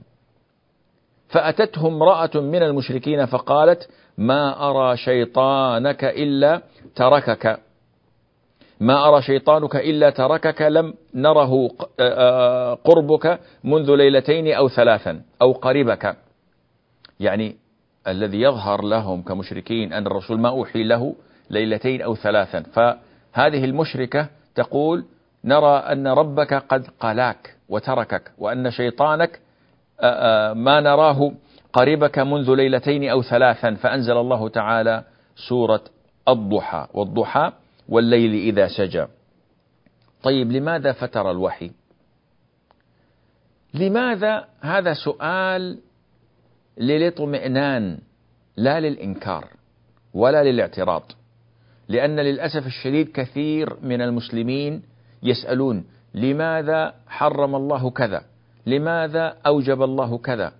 فأتته 1.31 1.87
امرأة 1.87 2.29
من 2.35 2.63
المشركين 2.63 3.25
فقالت 3.25 3.89
ما 4.17 4.69
أرى 4.69 4.97
شيطانك 4.97 6.03
إلا 6.03 6.61
تركك. 6.95 7.59
ما 8.79 9.07
أرى 9.07 9.21
شيطانك 9.21 9.75
إلا 9.75 10.09
تركك 10.09 10.61
لم 10.61 10.93
نره 11.13 11.67
قربك 12.83 13.39
منذ 13.63 13.95
ليلتين 13.95 14.53
أو 14.53 14.69
ثلاثا 14.69 15.21
أو 15.41 15.51
قربك 15.51 16.17
يعني 17.19 17.55
الذي 18.07 18.41
يظهر 18.41 18.83
لهم 18.83 19.21
كمشركين 19.21 19.93
أن 19.93 20.07
الرسول 20.07 20.39
ما 20.39 20.49
أوحي 20.49 20.83
له 20.83 21.15
ليلتين 21.49 22.01
أو 22.01 22.15
ثلاثا. 22.15 22.61
فهذه 22.61 23.65
المشركة 23.65 24.27
تقول 24.55 25.05
نرى 25.45 25.77
أن 25.77 26.07
ربك 26.07 26.53
قد 26.53 26.87
قلاك 26.99 27.55
وتركك 27.69 28.31
وأن 28.37 28.71
شيطانك 28.71 29.39
ما 30.53 30.79
نراه 30.79 31.31
قربك 31.73 32.19
منذ 32.19 32.55
ليلتين 32.55 33.09
أو 33.09 33.21
ثلاثا 33.21 33.73
فأنزل 33.73 34.17
الله 34.17 34.49
تعالى 34.49 35.03
سورة 35.35 35.83
الضحى 36.27 36.87
والضحى 36.93 37.51
والليل 37.89 38.33
إذا 38.33 38.67
سجى. 38.67 39.05
طيب 40.23 40.51
لماذا 40.51 40.91
فتر 40.91 41.31
الوحي؟ 41.31 41.71
لماذا 43.73 44.45
هذا 44.61 44.93
سؤال 44.93 45.77
للاطمئنان 46.77 47.97
لا 48.57 48.79
للإنكار 48.79 49.47
ولا 50.13 50.43
للاعتراض؟ 50.43 51.03
لأن 51.87 52.19
للأسف 52.19 52.65
الشديد 52.65 53.11
كثير 53.11 53.77
من 53.81 54.01
المسلمين 54.01 54.83
يسألون 55.23 55.85
لماذا 56.13 56.93
حرم 57.07 57.55
الله 57.55 57.89
كذا؟ 57.89 58.30
لماذا 58.65 59.37
أوجب 59.45 59.83
الله 59.83 60.17
كذا؟ 60.17 60.53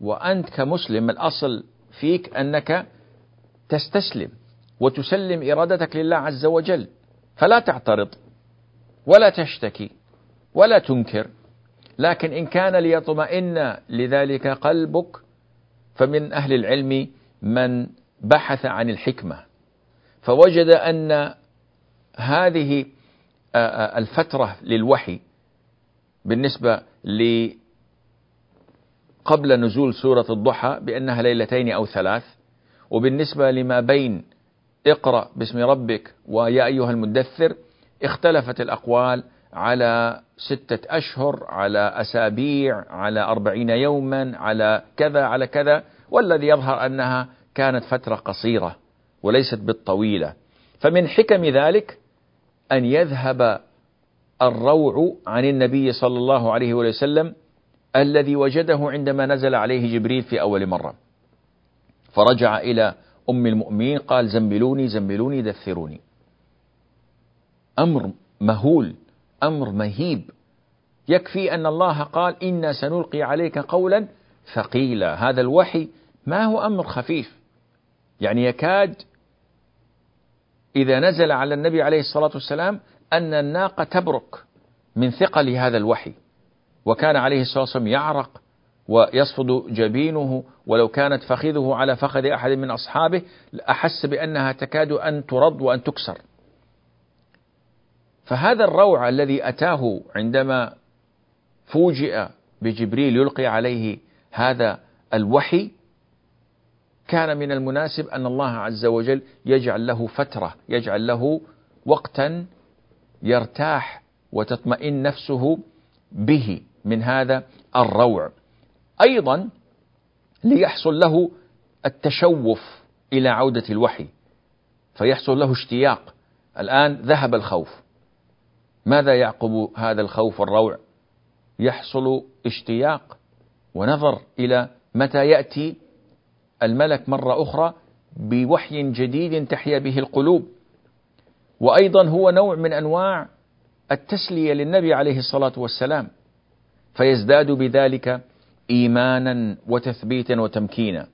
وأنت 0.00 0.48
كمسلم 0.50 1.10
الأصل 1.10 1.64
فيك 2.00 2.36
أنك 2.36 2.86
تستسلم 3.68 4.30
وتسلم 4.80 5.50
إرادتك 5.50 5.96
لله 5.96 6.16
عز 6.16 6.46
وجل. 6.46 6.88
فلا 7.36 7.58
تعترض 7.58 8.08
ولا 9.06 9.30
تشتكي 9.30 9.90
ولا 10.54 10.78
تنكر. 10.78 11.26
لكن 11.98 12.32
إن 12.32 12.46
كان 12.46 12.76
ليطمئن 12.76 13.76
لذلك 13.88 14.46
قلبك 14.46 15.16
فمن 15.94 16.32
أهل 16.32 16.52
العلم 16.52 17.08
من 17.42 17.86
بحث 18.20 18.66
عن 18.66 18.90
الحكمة. 18.90 19.44
فوجد 20.22 20.68
أن 20.68 21.34
هذه 22.16 22.86
الفترة 23.54 24.56
للوحي 24.62 25.20
بالنسبة 26.24 26.80
ل 27.04 27.50
قبل 29.24 29.60
نزول 29.60 29.94
سورة 29.94 30.26
الضحى 30.30 30.78
بأنها 30.82 31.22
ليلتين 31.22 31.72
أو 31.72 31.86
ثلاث 31.86 32.24
وبالنسبة 32.90 33.50
لما 33.50 33.80
بين 33.80 34.24
اقرأ 34.86 35.30
باسم 35.36 35.58
ربك 35.58 36.14
ويا 36.28 36.66
أيها 36.66 36.90
المدثر 36.90 37.54
اختلفت 38.02 38.60
الأقوال 38.60 39.24
على 39.52 40.20
ستة 40.36 40.96
أشهر 40.96 41.44
على 41.48 41.78
أسابيع 41.78 42.84
على 42.90 43.20
أربعين 43.20 43.70
يوما 43.70 44.36
على 44.36 44.82
كذا 44.96 45.24
على 45.24 45.46
كذا 45.46 45.84
والذي 46.10 46.46
يظهر 46.46 46.86
أنها 46.86 47.28
كانت 47.54 47.84
فترة 47.84 48.14
قصيرة 48.14 48.76
وليست 49.22 49.58
بالطويلة. 49.58 50.34
فمن 50.80 51.08
حكم 51.08 51.44
ذلك 51.44 51.98
أن 52.72 52.84
يذهب 52.84 53.60
الروع 54.42 55.16
عن 55.26 55.44
النبي 55.44 55.92
صلى 55.92 56.18
الله 56.18 56.52
عليه 56.52 56.74
وسلم 56.74 57.34
الذي 57.96 58.36
وجده 58.36 58.78
عندما 58.80 59.26
نزل 59.26 59.54
عليه 59.54 59.98
جبريل 59.98 60.22
في 60.22 60.40
أول 60.40 60.66
مرة. 60.66 60.94
فرجع 62.12 62.58
إلى 62.58 62.94
أم 63.30 63.46
المؤمنين 63.46 63.98
قال 63.98 64.28
زملوني 64.28 64.88
زملوني 64.88 65.42
دثروني. 65.42 66.00
أمر 67.78 68.10
مهول 68.40 68.94
أمر 69.42 69.70
مهيب. 69.70 70.30
يكفي 71.08 71.54
أن 71.54 71.66
الله 71.66 72.02
قال 72.02 72.44
إنا 72.44 72.72
سنلقي 72.72 73.22
عليك 73.22 73.58
قولا 73.58 74.06
ثقيلا 74.54 75.28
هذا 75.28 75.40
الوحي 75.40 75.88
ما 76.26 76.44
هو 76.44 76.66
أمر 76.66 76.82
خفيف. 76.86 77.38
يعني 78.20 78.44
يكاد 78.44 78.94
إذا 80.76 81.00
نزل 81.00 81.32
على 81.32 81.54
النبي 81.54 81.82
عليه 81.82 82.00
الصلاة 82.00 82.30
والسلام 82.34 82.80
أن 83.12 83.34
الناقة 83.34 83.84
تبرك 83.84 84.44
من 84.96 85.10
ثقل 85.10 85.48
هذا 85.50 85.76
الوحي 85.76 86.12
وكان 86.84 87.16
عليه 87.16 87.40
الصلاة 87.40 87.60
والسلام 87.60 87.86
يعرق 87.86 88.42
ويصفد 88.88 89.64
جبينه 89.68 90.44
ولو 90.66 90.88
كانت 90.88 91.22
فخذه 91.22 91.74
على 91.74 91.96
فخذ 91.96 92.26
أحد 92.26 92.50
من 92.50 92.70
أصحابه 92.70 93.22
أحس 93.68 94.06
بأنها 94.06 94.52
تكاد 94.52 94.92
أن 94.92 95.26
ترد 95.26 95.60
وأن 95.62 95.82
تكسر. 95.82 96.18
فهذا 98.24 98.64
الروع 98.64 99.08
الذي 99.08 99.48
أتاه 99.48 100.00
عندما 100.16 100.74
فوجئ 101.66 102.26
بجبريل 102.62 103.16
يلقي 103.16 103.46
عليه 103.46 103.98
هذا 104.30 104.80
الوحي 105.14 105.70
كان 107.08 107.36
من 107.36 107.52
المناسب 107.52 108.08
أن 108.08 108.26
الله 108.26 108.50
عز 108.50 108.86
وجل 108.86 109.22
يجعل 109.46 109.86
له 109.86 110.06
فترة 110.06 110.54
يجعل 110.68 111.06
له 111.06 111.40
وقتا 111.86 112.46
يرتاح 113.22 114.02
وتطمئن 114.32 115.02
نفسه 115.02 115.58
به 116.12 116.60
من 116.84 117.02
هذا 117.02 117.44
الروع. 117.76 118.30
أيضا 119.02 119.48
ليحصل 120.44 120.98
له 120.98 121.30
التشوف 121.86 122.82
إلى 123.12 123.28
عودة 123.28 123.64
الوحي 123.70 124.06
فيحصل 124.94 125.38
له 125.38 125.52
اشتياق. 125.52 126.14
الآن 126.58 126.94
ذهب 126.94 127.34
الخوف. 127.34 127.82
ماذا 128.86 129.14
يعقب 129.14 129.68
هذا 129.76 130.00
الخوف 130.00 130.40
والروع؟ 130.40 130.78
يحصل 131.58 132.24
اشتياق 132.46 133.18
ونظر 133.74 134.20
إلى 134.38 134.68
متى 134.94 135.26
يأتي 135.26 135.76
الملك 136.62 137.08
مرة 137.08 137.42
أخرى 137.42 137.74
بوحي 138.16 138.90
جديد 138.90 139.46
تحيا 139.46 139.78
به 139.78 139.98
القلوب. 139.98 140.48
وأيضا 141.60 142.08
هو 142.08 142.30
نوع 142.30 142.54
من 142.54 142.72
أنواع 142.72 143.28
التسلية 143.92 144.52
للنبي 144.52 144.94
عليه 144.94 145.18
الصلاة 145.18 145.52
والسلام 145.56 146.08
فيزداد 146.94 147.50
بذلك 147.50 148.20
إيمانا 148.70 149.56
وتثبيتا 149.68 150.40
وتمكينا. 150.40 151.06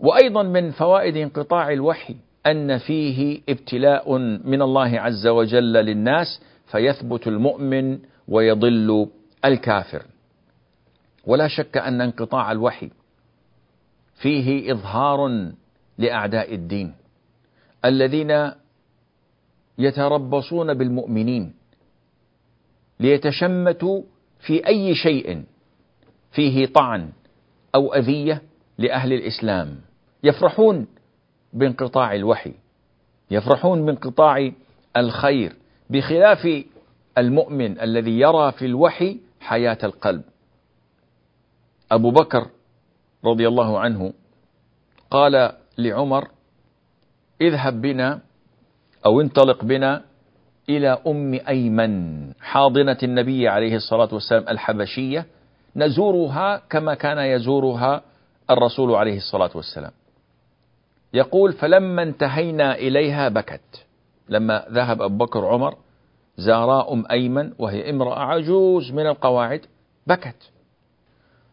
وأيضا 0.00 0.42
من 0.42 0.70
فوائد 0.70 1.16
انقطاع 1.16 1.72
الوحي 1.72 2.16
أن 2.46 2.78
فيه 2.78 3.40
ابتلاء 3.48 4.18
من 4.44 4.62
الله 4.62 5.00
عز 5.00 5.26
وجل 5.26 5.72
للناس 5.72 6.42
فيثبت 6.66 7.26
المؤمن 7.26 7.98
ويضل 8.28 9.08
الكافر. 9.44 10.02
ولا 11.26 11.48
شك 11.48 11.76
أن 11.76 12.00
انقطاع 12.00 12.52
الوحي 12.52 12.90
فيه 14.14 14.72
إظهار 14.72 15.50
لأعداء 15.98 16.54
الدين. 16.54 16.94
الذين 17.84 18.52
يتربصون 19.78 20.74
بالمؤمنين 20.74 21.54
ليتشمتوا 23.00 24.02
في 24.40 24.66
أي 24.66 24.94
شيء 24.94 25.44
فيه 26.32 26.66
طعن 26.66 27.12
أو 27.74 27.94
أذية 27.94 28.42
لأهل 28.78 29.12
الإسلام. 29.12 29.80
يفرحون 30.24 30.86
بانقطاع 31.52 32.14
الوحي 32.14 32.54
يفرحون 33.30 33.86
بانقطاع 33.86 34.52
الخير 34.96 35.56
بخلاف 35.90 36.64
المؤمن 37.18 37.80
الذي 37.80 38.20
يرى 38.20 38.52
في 38.52 38.66
الوحي 38.66 39.20
حياة 39.40 39.78
القلب. 39.82 40.22
أبو 41.92 42.10
بكر 42.10 42.48
رضي 43.24 43.48
الله 43.48 43.78
عنه 43.78 44.12
قال 45.10 45.52
لعمر 45.78 46.28
اذهب 47.42 47.80
بنا 47.80 48.20
أو 49.06 49.20
انطلق 49.20 49.64
بنا 49.64 50.02
إلى 50.68 50.98
أم 51.06 51.40
أيمن 51.48 51.94
حاضنة 52.40 52.98
النبي 53.02 53.48
عليه 53.48 53.76
الصلاة 53.76 54.08
والسلام 54.12 54.44
الحبشية 54.48 55.26
نزورها 55.76 56.62
كما 56.70 56.94
كان 56.94 57.18
يزورها 57.18 58.02
الرسول 58.50 58.94
عليه 58.94 59.16
الصلاة 59.16 59.50
والسلام. 59.54 59.90
يقول 61.14 61.52
فلما 61.52 62.02
انتهينا 62.02 62.74
إليها 62.74 63.28
بكت. 63.28 63.86
لما 64.28 64.64
ذهب 64.70 65.02
أبو 65.02 65.24
بكر 65.24 65.46
عمر 65.46 65.76
زارا 66.36 66.92
أم 66.92 67.04
أيمن 67.10 67.52
وهي 67.58 67.90
امرأة 67.90 68.18
عجوز 68.18 68.92
من 68.92 69.06
القواعد 69.06 69.60
بكت. 70.06 70.50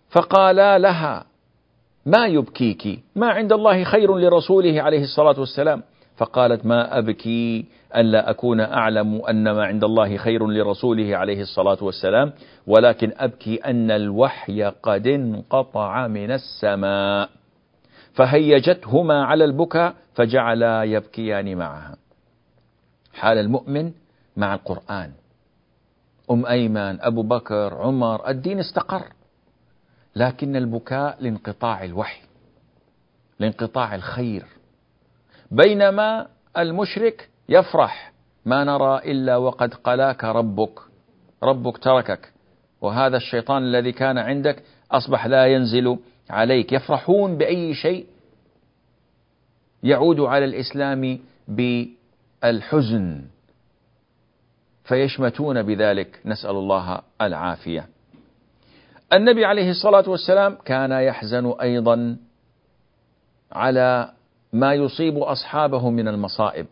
فقالا 0.09 0.79
لها 0.79 1.25
ما 2.05 2.27
يبكيك؟ 2.27 3.03
ما 3.15 3.27
عند 3.29 3.53
الله 3.53 3.83
خير 3.83 4.17
لرسوله 4.17 4.81
عليه 4.81 5.03
الصلاة 5.03 5.39
والسلام. 5.39 5.83
فقالت 6.17 6.65
ما 6.65 6.97
أبكي 6.97 7.65
ألا 7.95 8.29
أكون 8.29 8.59
أعلم 8.59 9.21
أن 9.25 9.51
ما 9.51 9.65
عند 9.65 9.83
الله 9.83 10.17
خير 10.17 10.47
لرسوله 10.47 11.17
عليه 11.17 11.41
الصلاة 11.41 11.77
والسلام. 11.81 12.33
ولكن 12.67 13.11
أبكي 13.17 13.55
أن 13.55 13.91
الوحي 13.91 14.63
قد 14.63 15.07
انقطع 15.07 16.07
من 16.07 16.31
السماء. 16.31 17.29
فهيجتهما 18.13 19.25
على 19.25 19.45
البكاء 19.45 19.93
فجعلا 20.13 20.83
يبكيان 20.83 21.57
معها. 21.57 21.97
حال 23.13 23.37
المؤمن 23.37 23.91
مع 24.37 24.53
القرآن. 24.55 25.11
أم 26.31 26.45
أيمن 26.45 27.01
أبو 27.01 27.23
بكر 27.23 27.73
عمر 27.73 28.29
الدين 28.29 28.59
استقر. 28.59 29.18
لكن 30.15 30.55
البكاء 30.55 31.17
لانقطاع 31.19 31.83
الوحي 31.83 32.21
لانقطاع 33.39 33.95
الخير. 33.95 34.45
بينما 35.51 36.27
المشرك 36.57 37.29
يفرح 37.49 38.11
ما 38.45 38.63
نرى 38.63 39.11
إلا 39.11 39.37
وقد 39.37 39.73
قلاك 39.73 40.23
ربك 40.23 40.79
ربك 41.43 41.77
تركك 41.77 42.33
وهذا 42.81 43.17
الشيطان 43.17 43.63
الذي 43.63 43.91
كان 43.91 44.17
عندك 44.17 44.63
أصبح 44.91 45.25
لا 45.25 45.47
ينزل 45.47 45.97
عليك. 46.29 46.73
يفرحون 46.73 47.37
بأي 47.37 47.73
شيء 47.73 48.05
يعود 49.83 50.19
على 50.19 50.45
الإسلام 50.45 51.19
بالحزن 51.47 53.21
فيشمتون 54.83 55.63
بذلك. 55.63 56.19
نسأل 56.25 56.49
الله 56.49 57.01
العافية. 57.21 57.98
النبي 59.13 59.45
عليه 59.45 59.69
الصلاة 59.69 60.09
والسلام 60.09 60.57
كان 60.65 60.91
يحزن 60.91 61.53
أيضا 61.61 62.17
على 63.51 64.11
ما 64.53 64.73
يصيب 64.73 65.17
أصحابه 65.17 65.89
من 65.89 66.07
المصائب. 66.07 66.65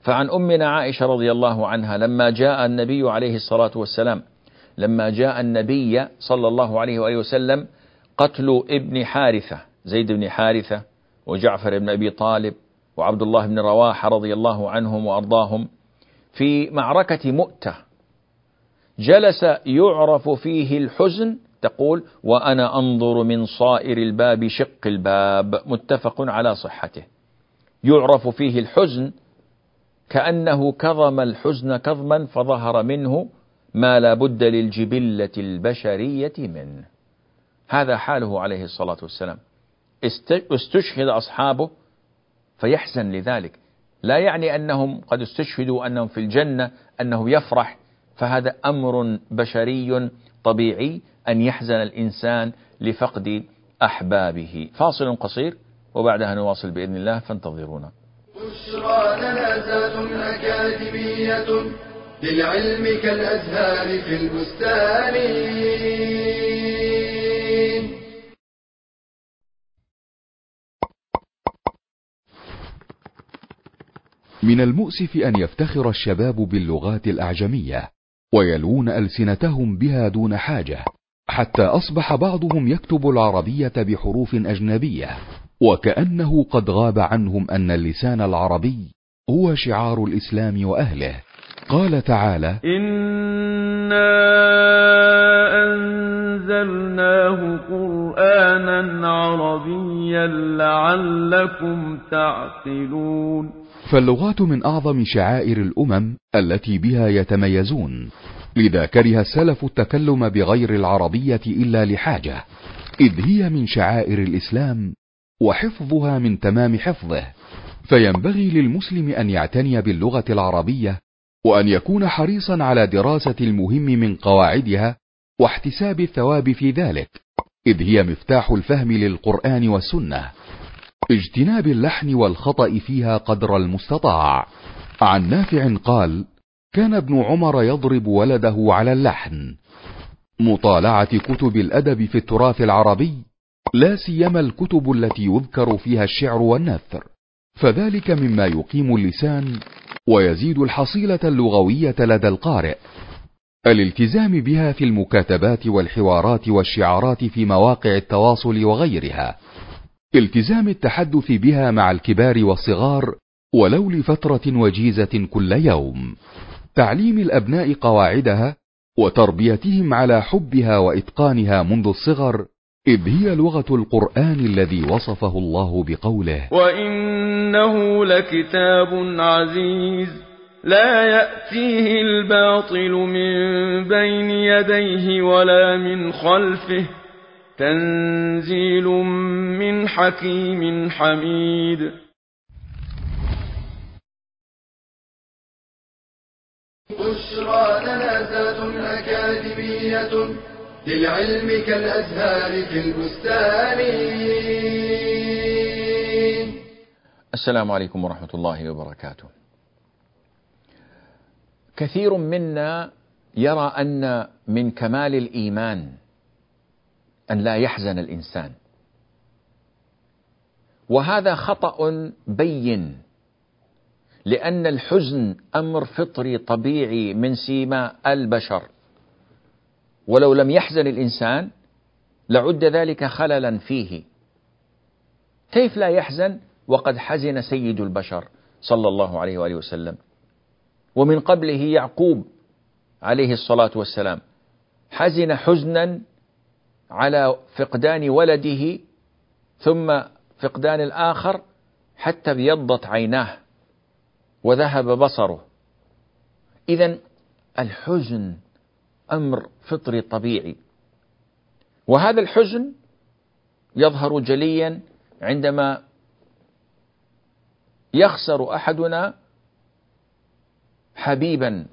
فعن 0.00 0.30
أمنا 0.30 0.68
عائشة 0.68 1.06
رضي 1.06 1.32
الله 1.32 1.66
عنها 1.66 1.96
لما 1.98 2.30
جاء 2.30 2.66
النبي 2.66 3.10
عليه 3.10 3.36
الصلاة 3.36 3.70
والسلام 3.76 4.22
لما 4.78 5.10
جاء 5.10 5.40
النبي 5.40 6.08
صلى 6.18 6.48
الله 6.48 6.80
عليه 6.80 6.98
وآله 6.98 7.16
وسلم 7.16 7.66
قتل 8.18 8.64
ابن 8.70 9.04
حارثة 9.04 9.60
زيد 9.84 10.12
بن 10.12 10.30
حارثة 10.30 10.82
وجعفر 11.26 11.78
بن 11.78 11.88
أبي 11.88 12.10
طالب 12.10 12.54
وعبد 12.96 13.22
الله 13.22 13.46
بن 13.46 13.58
رواحة 13.58 14.08
رضي 14.08 14.32
الله 14.32 14.70
عنهم 14.70 15.06
وأرضاهم 15.06 15.68
في 16.32 16.70
معركة 16.70 17.32
مؤتة. 17.32 17.74
جلس 18.98 19.42
يعرف 19.66 20.28
فيه 20.28 20.78
الحزن 20.78 21.38
تقول 21.62 22.04
وأنا 22.22 22.78
أنظر 22.78 23.22
من 23.22 23.46
صائر 23.46 23.98
الباب 23.98 24.46
شق 24.46 24.86
الباب 24.86 25.62
متفق 25.66 26.20
على 26.20 26.54
صحته. 26.54 27.02
يعرف 27.84 28.28
فيه 28.28 28.58
الحزن 28.58 29.12
كأنه 30.10 30.72
كظم 30.72 31.20
الحزن 31.20 31.76
كظما 31.76 32.26
فظهر 32.26 32.82
منه 32.82 33.28
ما 33.74 34.00
لا 34.00 34.14
بد 34.14 34.42
للجبلة 34.42 35.30
البشرية 35.38 36.32
منه. 36.38 36.84
هذا 37.68 37.96
حاله 37.96 38.40
عليه 38.40 38.64
الصلاة 38.64 38.96
والسلام. 39.02 39.38
استشهد 40.52 41.08
أصحابه 41.08 41.70
فيحزن 42.58 43.12
لذلك. 43.12 43.58
لا 44.02 44.18
يعني 44.18 44.56
أنهم 44.56 45.00
قد 45.00 45.20
استشهدوا 45.20 45.86
أنهم 45.86 46.08
في 46.08 46.20
الجنة 46.20 46.70
أنه 47.00 47.30
يفرح 47.30 47.78
فهذا 48.16 48.54
أمر 48.66 49.18
بشري 49.30 50.10
طبيعي 50.44 51.02
أن 51.28 51.42
يحزن 51.42 51.74
الإنسان 51.74 52.52
لفقد 52.80 53.44
أحبابه. 53.82 54.70
فاصل 54.74 55.16
قصير 55.16 55.56
وبعدها 55.94 56.34
نواصل 56.34 56.70
بإذن 56.70 56.96
الله 56.96 57.18
فانتظرونا. 57.18 57.90
بشرى 58.36 59.02
أكاديمية 60.12 61.46
للعلم 62.22 62.84
كالأزهار 63.02 64.02
في 64.02 64.16
البستان. 64.16 65.14
من 74.42 74.60
المؤسف 74.60 75.16
أن 75.16 75.36
يفتخر 75.36 75.88
الشباب 75.88 76.34
باللغات 76.34 77.06
الأعجمية. 77.06 77.90
ويلوون 78.34 78.88
ألسنتهم 78.88 79.78
بها 79.78 80.08
دون 80.08 80.36
حاجة 80.36 80.84
حتى 81.28 81.62
أصبح 81.62 82.14
بعضهم 82.14 82.68
يكتب 82.68 83.08
العربية 83.08 83.72
بحروف 83.76 84.34
أجنبية 84.34 85.08
وكأنه 85.62 86.44
قد 86.50 86.70
غاب 86.70 86.98
عنهم 86.98 87.50
أن 87.50 87.70
اللسان 87.70 88.20
العربي 88.20 88.92
هو 89.30 89.54
شعار 89.54 90.04
الإسلام 90.04 90.66
وأهله. 90.66 91.14
قال 91.68 92.02
تعالى 92.02 92.58
إنا 92.64 94.12
أنزلناه 95.64 97.56
قرآنا 97.70 99.08
عربيا 99.08 100.26
لعلكم 100.26 101.98
تعقلون 102.10 103.61
فاللغات 103.92 104.40
من 104.40 104.64
أعظم 104.64 105.04
شعائر 105.04 105.62
الأمم 105.62 106.16
التي 106.34 106.78
بها 106.78 107.08
يتميزون 107.08 108.10
لذا 108.56 108.86
كره 108.86 109.20
السلف 109.20 109.64
التكلم 109.64 110.28
بغير 110.28 110.74
العربية 110.74 111.40
إلا 111.46 111.84
لحاجة 111.84 112.44
إذ 113.00 113.26
هي 113.26 113.48
من 113.48 113.66
شعائر 113.66 114.18
الإسلام 114.18 114.94
وحفظها 115.42 116.18
من 116.18 116.40
تمام 116.40 116.78
حفظه 116.78 117.26
فينبغي 117.84 118.50
للمسلم 118.50 119.10
أن 119.10 119.30
يعتني 119.30 119.82
باللغة 119.82 120.24
العربية 120.30 120.98
وأن 121.46 121.68
يكون 121.68 122.08
حريصا 122.08 122.62
على 122.62 122.86
دراسة 122.86 123.36
المهم 123.40 123.82
من 123.82 124.16
قواعدها 124.16 124.96
واحتساب 125.40 126.00
الثواب 126.00 126.52
في 126.52 126.70
ذلك 126.70 127.08
إذ 127.66 127.82
هي 127.82 128.02
مفتاح 128.02 128.50
الفهم 128.50 128.92
للقرآن 128.92 129.68
والسنة. 129.68 130.30
اجتناب 131.10 131.66
اللحن 131.66 132.14
والخطأ 132.14 132.78
فيها 132.78 133.16
قدر 133.16 133.56
المستطاع. 133.56 134.46
عن 135.00 135.30
نافع 135.30 135.76
قال 135.84 136.24
كان 136.74 136.94
ابن 136.94 137.22
عمر 137.22 137.62
يضرب 137.62 138.06
ولده 138.06 138.56
على 138.58 138.92
اللحن. 138.92 139.54
مطالعة 140.40 141.18
كتب 141.18 141.56
الأدب 141.56 142.04
في 142.04 142.18
التراث 142.18 142.60
العربي 142.60 143.12
لا 143.74 143.96
سيما 143.96 144.40
الكتب 144.40 144.90
التي 144.90 145.24
يذكر 145.24 145.78
فيها 145.78 146.04
الشعر 146.04 146.42
والنثر. 146.42 147.04
فذلك 147.54 148.10
مما 148.10 148.46
يقيم 148.46 148.96
اللسان 148.96 149.58
ويزيد 150.08 150.58
الحصيلة 150.58 151.20
اللغوية 151.24 151.94
لدى 151.98 152.28
القارئ. 152.28 152.76
الالتزام 153.66 154.40
بها 154.40 154.72
في 154.72 154.84
المكاتبات 154.84 155.66
والحوارات 155.66 156.48
والشعارات 156.48 157.24
في 157.24 157.44
مواقع 157.44 157.96
التواصل 157.96 158.64
وغيرها. 158.64 159.36
التزام 160.14 160.68
التحدث 160.68 161.32
بها 161.32 161.70
مع 161.70 161.90
الكبار 161.90 162.44
والصغار 162.44 163.14
ولو 163.54 163.90
لفترة 163.90 164.40
وجيزة 164.46 165.26
كل 165.30 165.52
يوم. 165.52 166.16
تعليم 166.74 167.18
الأبناء 167.18 167.72
قواعدها 167.72 168.56
وتربيتهم 168.98 169.94
على 169.94 170.22
حبها 170.22 170.78
وإتقانها 170.78 171.62
منذ 171.62 171.88
الصغر 171.88 172.46
إذ 172.88 173.08
هي 173.08 173.34
لغة 173.34 173.64
القرآن 173.70 174.46
الذي 174.46 174.82
وصفه 174.82 175.38
الله 175.38 175.84
بقوله. 175.84 176.48
وإنه 176.52 178.04
لكتاب 178.04 179.20
عزيز 179.20 180.08
لا 180.64 181.04
يأتيه 181.04 182.00
الباطل 182.00 182.90
من 182.90 183.34
بين 183.88 184.30
يديه 184.30 185.22
ولا 185.22 185.76
من 185.76 186.12
خلفه. 186.12 187.01
تنزيل 187.58 188.86
من 189.58 189.88
حكيم 189.88 190.90
حميد 190.90 191.92
بشرى 196.90 197.80
لنا 197.84 198.12
ذات 198.30 198.60
أكاديمية 198.98 200.12
للعلم 200.86 201.48
كالأزهار 201.66 202.52
في 202.66 202.78
البستان 202.80 203.78
السلام 207.34 207.70
عليكم 207.70 208.04
ورحمة 208.04 208.28
الله 208.34 208.70
وبركاته. 208.70 209.28
كثير 211.76 212.16
منا 212.16 212.90
يرى 213.36 213.72
أن 213.78 214.28
من 214.48 214.70
كمال 214.70 215.14
الإيمان 215.14 215.92
أن 217.32 217.38
لا 217.38 217.56
يحزن 217.56 217.98
الإنسان. 217.98 218.52
وهذا 220.88 221.34
خطأ 221.34 222.10
بين 222.26 222.98
لأن 224.24 224.66
الحزن 224.66 225.36
أمر 225.56 225.84
فطري 225.84 226.38
طبيعي 226.38 227.14
من 227.14 227.34
سيما 227.34 227.94
البشر. 228.06 228.62
ولو 230.06 230.34
لم 230.34 230.50
يحزن 230.50 230.86
الإنسان 230.86 231.50
لعد 232.28 232.64
ذلك 232.64 233.04
خللا 233.04 233.58
فيه. 233.58 234.02
كيف 235.52 235.76
لا 235.76 235.88
يحزن 235.88 236.38
وقد 236.68 236.96
حزن 236.96 237.42
سيد 237.42 237.80
البشر 237.80 238.28
صلى 238.60 238.88
الله 238.88 239.20
عليه 239.20 239.38
وآله 239.38 239.54
وسلم 239.54 239.96
ومن 240.94 241.20
قبله 241.20 241.62
يعقوب 241.62 242.24
عليه 243.02 243.32
الصلاة 243.32 243.70
والسلام 243.74 244.20
حزن 244.90 245.34
حزنا 245.34 246.00
على 246.92 247.36
فقدان 247.56 248.10
ولده 248.10 248.78
ثم 249.58 250.02
فقدان 250.38 250.80
الآخر 250.80 251.40
حتى 251.96 252.30
ابيضت 252.30 252.86
عيناه 252.86 253.38
وذهب 254.44 254.98
بصره. 254.98 255.44
اذا 256.68 256.98
الحزن 257.58 258.36
أمر 259.12 259.48
فطري 259.68 260.00
طبيعي. 260.00 260.56
وهذا 261.86 262.20
الحزن 262.20 262.72
يظهر 263.76 264.20
جليا 264.20 264.80
عندما 265.22 265.82
يخسر 267.94 268.54
أحدنا 268.54 269.14
حبيبا 270.94 271.66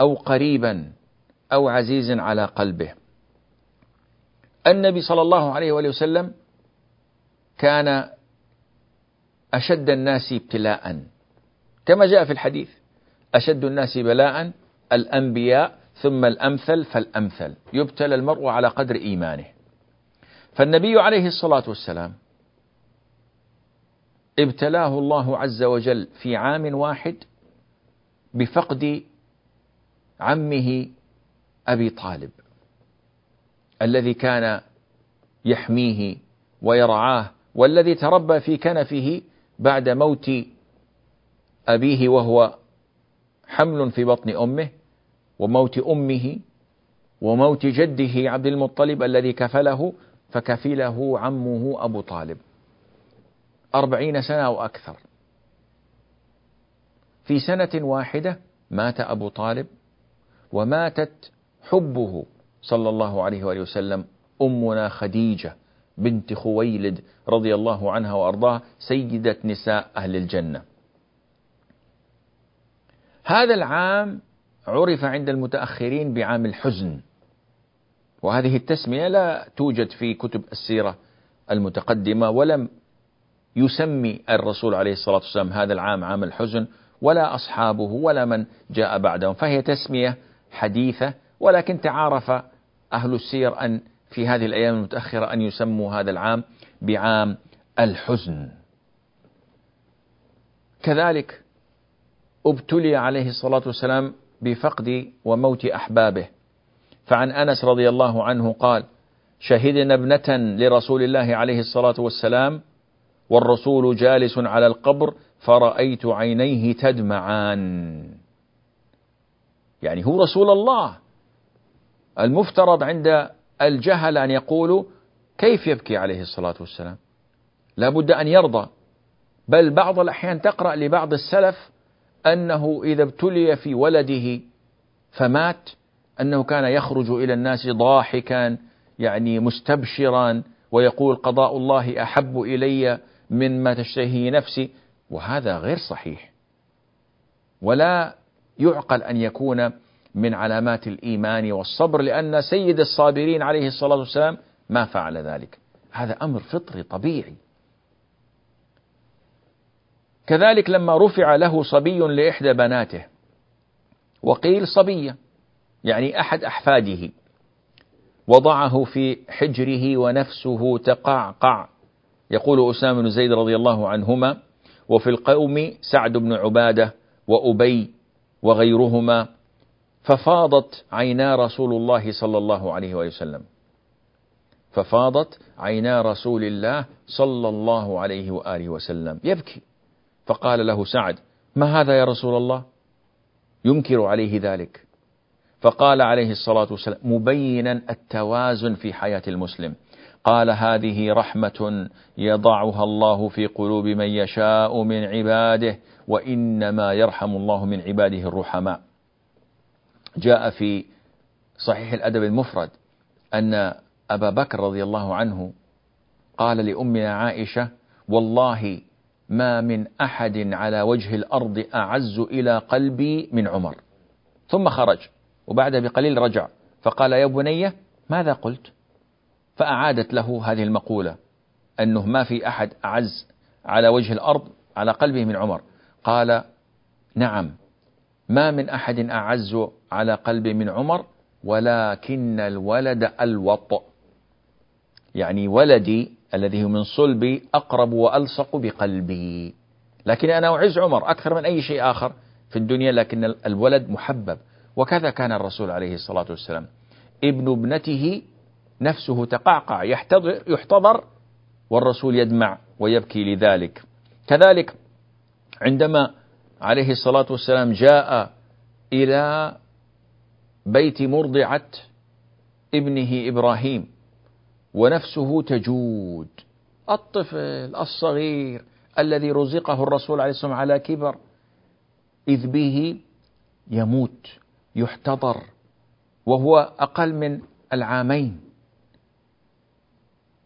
أو 0.00 0.14
قريبا 0.14 0.92
أو 1.52 1.68
عزيزا 1.68 2.22
على 2.22 2.44
قلبه. 2.44 3.03
النبي 4.66 5.00
صلى 5.00 5.22
الله 5.22 5.52
عليه 5.52 5.72
وآله 5.72 5.88
وسلم 5.88 6.32
كان 7.58 8.10
أشد 9.54 9.90
الناس 9.90 10.32
ابتلاء. 10.32 11.02
كما 11.86 12.06
جاء 12.06 12.24
في 12.24 12.32
الحديث 12.32 12.68
أشد 13.34 13.64
الناس 13.64 13.98
بلاء 13.98 14.52
الأنبياء 14.92 15.78
ثم 15.94 16.24
الأمثل 16.24 16.84
فالأمثل. 16.84 17.54
يبتلى 17.72 18.14
المرء 18.14 18.46
على 18.46 18.68
قدر 18.68 18.94
إيمانه. 18.94 19.46
فالنبي 20.54 21.00
عليه 21.00 21.26
الصلاة 21.26 21.64
والسلام 21.68 22.14
ابتلاه 24.38 24.98
الله 24.98 25.38
عز 25.38 25.62
وجل 25.62 26.08
في 26.22 26.36
عام 26.36 26.74
واحد 26.74 27.16
بفقد 28.34 29.02
عمه 30.20 30.88
أبي 31.68 31.90
طالب. 31.90 32.30
الذي 33.82 34.14
كان 34.14 34.60
يحميه 35.44 36.16
ويرعاه 36.62 37.30
والذي 37.54 37.94
تربى 37.94 38.40
في 38.40 38.56
كنفه 38.56 39.22
بعد 39.58 39.88
موت 39.88 40.30
أبيه 41.68 42.08
وهو 42.08 42.54
حمل 43.46 43.90
في 43.90 44.04
بطن 44.04 44.30
أمه 44.30 44.68
وموت 45.38 45.78
أمه 45.78 46.38
وموت 47.20 47.66
جده 47.66 48.30
عبد 48.30 48.46
المطلب 48.46 49.02
الذي 49.02 49.32
كفله 49.32 49.92
فكفله 50.30 51.18
عمه 51.18 51.84
أبو 51.84 52.00
طالب. 52.00 52.38
أربعين 53.74 54.22
سنة 54.22 54.40
أو 54.40 54.64
أكثر. 54.64 54.96
في 57.24 57.40
سنة 57.40 57.70
واحدة 57.74 58.38
مات 58.70 59.00
أبو 59.00 59.28
طالب 59.28 59.66
وماتت 60.52 61.32
حبه. 61.62 62.24
صلى 62.64 62.88
الله 62.88 63.22
عليه 63.22 63.44
وآله 63.44 63.60
وسلم 63.60 64.04
أمنا 64.42 64.88
خديجة 64.88 65.56
بنت 65.98 66.32
خويلد 66.32 67.00
رضي 67.28 67.54
الله 67.54 67.92
عنها 67.92 68.12
وأرضاها 68.12 68.62
سيدة 68.78 69.36
نساء 69.44 69.90
أهل 69.96 70.16
الجنة. 70.16 70.62
هذا 73.24 73.54
العام 73.54 74.20
عرف 74.66 75.04
عند 75.04 75.28
المتأخرين 75.28 76.14
بعام 76.14 76.46
الحزن 76.46 77.00
وهذه 78.22 78.56
التسمية 78.56 79.08
لا 79.08 79.48
توجد 79.56 79.90
في 79.90 80.14
كتب 80.14 80.44
السيرة 80.52 80.96
المتقدمة 81.50 82.30
ولم 82.30 82.68
يسمي 83.56 84.20
الرسول 84.30 84.74
عليه 84.74 84.92
الصلاة 84.92 85.16
والسلام 85.16 85.52
هذا 85.52 85.72
العام 85.72 86.04
عام 86.04 86.24
الحزن 86.24 86.66
ولا 87.02 87.34
أصحابه 87.34 87.82
ولا 87.82 88.24
من 88.24 88.46
جاء 88.70 88.98
بعدهم 88.98 89.34
فهي 89.34 89.62
تسمية 89.62 90.16
حديثة 90.50 91.14
ولكن 91.40 91.80
تعارف 91.80 92.30
أهل 92.94 93.14
السير 93.14 93.60
أن 93.60 93.80
في 94.10 94.28
هذه 94.28 94.46
الأيام 94.46 94.74
المتأخرة 94.74 95.32
أن 95.32 95.40
يسموا 95.40 95.92
هذا 96.00 96.10
العام 96.10 96.44
بعام 96.82 97.36
الحزن. 97.78 98.48
كذلك 100.82 101.40
ابتلي 102.46 102.96
عليه 102.96 103.28
الصلاة 103.28 103.62
والسلام 103.66 104.14
بفقد 104.42 105.12
وموت 105.24 105.64
أحبابه. 105.64 106.26
فعن 107.06 107.30
أنس 107.30 107.64
رضي 107.64 107.88
الله 107.88 108.24
عنه 108.24 108.52
قال 108.52 108.84
شهدنا 109.40 109.94
ابنة 109.94 110.56
لرسول 110.56 111.02
الله 111.02 111.36
عليه 111.36 111.60
الصلاة 111.60 111.94
والسلام 111.98 112.60
والرسول 113.30 113.96
جالس 113.96 114.38
على 114.38 114.66
القبر 114.66 115.14
فرأيت 115.40 116.06
عينيه 116.06 116.72
تدمعان. 116.72 118.08
يعني 119.82 120.06
هو 120.06 120.22
رسول 120.22 120.50
الله. 120.50 121.03
المفترض 122.20 122.82
عند 122.82 123.28
الجهل 123.62 124.18
أن 124.18 124.30
يقولوا 124.30 124.84
كيف 125.38 125.66
يبكي 125.66 125.96
عليه 125.96 126.20
الصلاة 126.20 126.54
والسلام؟ 126.60 126.96
لا 127.76 127.88
بد 127.88 128.10
أن 128.10 128.28
يرضى. 128.28 128.68
بل 129.48 129.70
بعض 129.70 129.98
الأحيان 129.98 130.40
تقرأ 130.40 130.76
لبعض 130.76 131.12
السلف 131.12 131.70
أنه 132.26 132.80
إذا 132.84 133.02
ابتلي 133.02 133.56
في 133.56 133.74
ولده 133.74 134.40
فمات 135.12 135.70
أنه 136.20 136.42
كان 136.42 136.64
يخرج 136.64 137.10
إلى 137.10 137.34
الناس 137.34 137.66
ضاحكا 137.66 138.56
يعني 138.98 139.40
مستبشرا 139.40 140.42
ويقول 140.72 141.16
قضاء 141.16 141.56
الله 141.56 142.02
أحب 142.02 142.40
إلي 142.40 142.98
مما 143.30 143.74
تشتهي 143.74 144.30
نفسي. 144.30 144.70
وهذا 145.10 145.58
غير 145.58 145.76
صحيح. 145.90 146.30
ولا 147.62 148.14
يعقل 148.58 149.02
أن 149.02 149.16
يكون 149.16 149.70
من 150.14 150.34
علامات 150.34 150.86
الإيمان 150.86 151.52
والصبر 151.52 152.02
لأن 152.02 152.40
سيد 152.40 152.80
الصابرين 152.80 153.42
عليه 153.42 153.66
الصلاة 153.66 153.96
والسلام 153.96 154.38
ما 154.70 154.84
فعل 154.84 155.16
ذلك. 155.16 155.58
هذا 155.92 156.12
أمر 156.12 156.40
فطري 156.40 156.82
طبيعي. 156.82 157.34
كذلك 160.26 160.70
لما 160.70 160.98
رفع 160.98 161.36
له 161.36 161.62
صبي 161.62 161.98
لإحدى 161.98 162.52
بناته 162.52 163.04
وقيل 164.22 164.68
صبية 164.68 165.16
يعني 165.84 166.20
أحد 166.20 166.44
أحفاده 166.44 167.10
وضعه 168.28 168.84
في 168.84 169.18
حجره 169.28 169.96
ونفسه 169.96 170.78
تقعقع. 170.78 171.68
يقول 172.30 172.70
أسامة 172.70 173.02
بن 173.02 173.10
زيد 173.10 173.32
رضي 173.32 173.56
الله 173.56 173.88
عنهما 173.88 174.36
وفي 174.88 175.10
القوم 175.10 175.70
سعد 175.80 176.12
بن 176.12 176.32
عبادة 176.32 176.94
وأبي 177.28 177.90
وغيرهما 178.42 179.28
ففاضت 180.04 180.84
عينا 180.92 181.36
رسول 181.36 181.72
الله 181.72 182.12
صلى 182.12 182.38
الله 182.38 182.72
عليه 182.72 182.94
وسلم. 182.94 183.42
ففاضت 184.72 185.38
عينا 185.58 186.02
رسول 186.02 186.44
الله 186.44 186.84
صلى 187.06 187.48
الله 187.48 188.00
عليه 188.00 188.30
وآله 188.30 188.68
وسلم. 188.68 189.20
يبكي. 189.24 189.62
فقال 190.26 190.66
له 190.66 190.84
سعد 190.84 191.18
ما 191.56 191.80
هذا 191.80 191.98
يا 191.98 192.04
رسول 192.04 192.36
الله؟ 192.36 192.64
ينكر 193.64 194.02
عليه 194.02 194.40
ذلك. 194.42 194.86
فقال 195.60 196.02
عليه 196.02 196.30
الصلاة 196.30 196.66
والسلام 196.70 196.98
مبينا 197.02 197.82
التوازن 197.90 198.74
في 198.74 198.92
حياة 198.92 199.22
المسلم. 199.28 199.74
قال 200.24 200.50
هذه 200.50 201.12
رحمة 201.12 201.88
يضعها 202.18 202.84
الله 202.84 203.28
في 203.28 203.46
قلوب 203.46 203.84
من 203.84 204.08
يشاء 204.08 204.82
من 204.82 205.04
عباده 205.04 205.78
وإنما 206.08 206.92
يرحم 206.92 207.36
الله 207.36 207.64
من 207.64 207.80
عباده 207.80 208.28
الرحماء. 208.28 208.80
جاء 210.16 210.50
في 210.50 210.84
صحيح 211.58 211.92
الأدب 211.92 212.22
المفرد 212.22 212.70
أن 213.34 213.74
أبا 214.10 214.30
بكر 214.30 214.60
رضي 214.60 214.82
الله 214.82 215.14
عنه 215.14 215.52
قال 216.38 216.56
لأمنا 216.56 217.14
عائشة 217.14 217.68
والله 218.08 218.80
ما 219.28 219.60
من 219.60 219.86
أحد 220.00 220.38
على 220.52 220.82
وجه 220.82 221.14
الأرض 221.14 221.64
أعز 221.74 222.18
إلى 222.18 222.58
قلبي 222.58 223.28
من 223.32 223.48
عمر. 223.48 223.76
ثم 224.48 224.68
خرج 224.68 224.98
وبعد 225.46 225.76
بقليل 225.76 226.18
رجع 226.18 226.48
فقال 226.82 227.12
يا 227.12 227.26
بني 227.26 227.72
ماذا 228.10 228.32
قلت؟ 228.32 228.72
فأعادت 229.56 230.14
له 230.14 230.52
هذه 230.52 230.62
المقولة 230.62 231.16
أنه 231.80 232.06
ما 232.06 232.24
في 232.24 232.48
أحد 232.48 232.72
أعز 232.84 233.26
على 233.64 233.88
وجه 233.88 234.12
الأرض 234.12 234.48
على 234.76 234.90
قلبه 234.90 235.24
من 235.24 235.36
عمر. 235.36 235.60
قال 236.04 236.44
نعم 237.14 237.50
ما 238.28 238.50
من 238.50 238.68
أحد 238.68 238.98
أعز 239.10 239.56
على 239.92 240.14
قلبي 240.14 240.54
من 240.54 240.68
عمر 240.68 241.04
ولكن 241.44 242.40
الولد 242.40 243.12
الوط. 243.20 243.82
يعني 245.14 245.48
ولدي 245.48 246.10
الذي 246.34 246.64
هو 246.64 246.68
من 246.68 246.84
صلبي 246.84 247.42
أقرب 247.54 247.92
وألصق 247.92 248.56
بقلبي. 248.56 249.54
لكن 250.06 250.30
أنا 250.30 250.54
أعز 250.54 250.78
عمر 250.78 251.10
أكثر 251.10 251.34
من 251.34 251.44
أي 251.44 251.62
شيء 251.62 251.90
آخر 251.90 252.12
في 252.50 252.58
الدنيا 252.58 252.92
لكن 252.92 253.24
الولد 253.24 253.90
محبب. 253.90 254.38
وكذا 254.76 255.10
كان 255.10 255.32
الرسول 255.32 255.70
عليه 255.70 255.94
الصلاة 255.94 256.26
والسلام. 256.30 256.66
ابن 257.24 257.52
ابنته 257.52 258.22
نفسه 258.80 259.24
تقعقع 259.24 259.84
يحتضر, 259.84 260.42
يحتضر 260.46 261.04
والرسول 261.70 262.16
يدمع 262.16 262.58
ويبكي 262.78 263.34
لذلك. 263.34 263.82
كذلك 264.26 264.74
عندما 265.62 266.10
عليه 266.64 266.90
الصلاة 266.90 267.26
والسلام 267.30 267.72
جاء 267.72 268.32
إلى 268.92 269.56
بيت 270.66 271.02
مرضعة 271.02 271.70
ابنه 272.74 273.28
إبراهيم 273.28 273.86
ونفسه 274.74 275.42
تجود. 275.42 276.28
الطفل 276.90 277.76
الصغير 277.76 278.64
الذي 278.98 279.30
رزقه 279.32 279.82
الرسول 279.82 280.20
عليه 280.20 280.30
الصلاة 280.30 280.50
والسلام 280.50 280.72
على 280.72 280.78
كبر 280.78 281.16
إذ 282.28 282.46
به 282.46 283.00
يموت 283.70 284.28
يحتضر 284.76 285.42
وهو 286.26 286.72
أقل 286.78 287.14
من 287.14 287.40
العامين. 287.72 288.40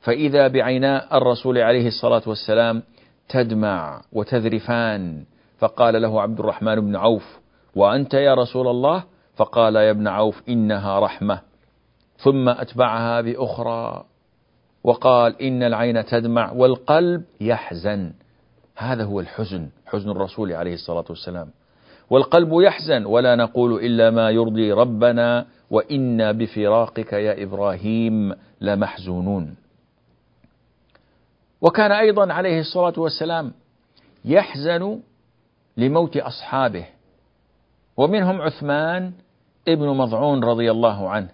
فإذا 0.01 0.49
بعينا 0.49 1.17
الرسول 1.17 1.59
عليه 1.59 1.87
الصلاة 1.87 2.23
والسلام 2.27 2.83
تدمع 3.29 4.03
وتذرفان. 4.13 5.25
فقال 5.59 6.03
له 6.03 6.23
عبد 6.23 6.41
الرحمن 6.41 6.81
بن 6.81 6.97
عوف 6.97 7.39
وأنت 7.75 8.15
يا 8.15 8.35
رسول 8.35 8.69
الله؟ 8.69 9.05
فقال 9.37 9.77
يا 9.77 9.91
ابن 9.91 10.09
عوف 10.09 10.43
إنها 10.49 11.01
رحمة. 11.01 11.41
ثم 12.17 12.49
أتبعها 12.49 13.21
بأخرى 13.21 14.05
وقال 14.85 15.43
إن 15.43 15.63
العين 15.63 16.05
تدمع 16.05 16.53
والقلب 16.53 17.25
يحزن. 17.41 18.13
هذا 18.77 19.05
هو 19.05 19.21
الحزن 19.21 19.69
حزن 19.87 20.11
الرسول 20.11 20.53
عليه 20.53 20.75
الصلاة 20.75 21.05
والسلام. 21.11 21.51
والقلب 22.11 22.61
يحزن 22.61 23.07
ولا 23.07 23.37
نقول 23.37 23.85
إلا 23.85 24.11
ما 24.11 24.31
يرضي 24.31 24.73
ربنا 24.73 25.47
وإنا 25.71 26.33
بفراقك 26.33 27.13
يا 27.13 27.43
إبراهيم 27.43 28.35
لمحزونون. 28.61 29.57
وكان 31.61 31.93
أيضا 31.93 32.33
عليه 32.33 32.61
الصلاة 32.61 32.93
والسلام 32.97 33.53
يحزن 34.25 35.01
لموت 35.79 36.17
أصحابه. 36.17 36.87
ومنهم 37.97 38.43
عثمان 38.43 39.13
ابن 39.69 39.89
مضعون 39.89 40.45
رضي 40.45 40.71
الله 40.71 41.11
عنه. 41.11 41.29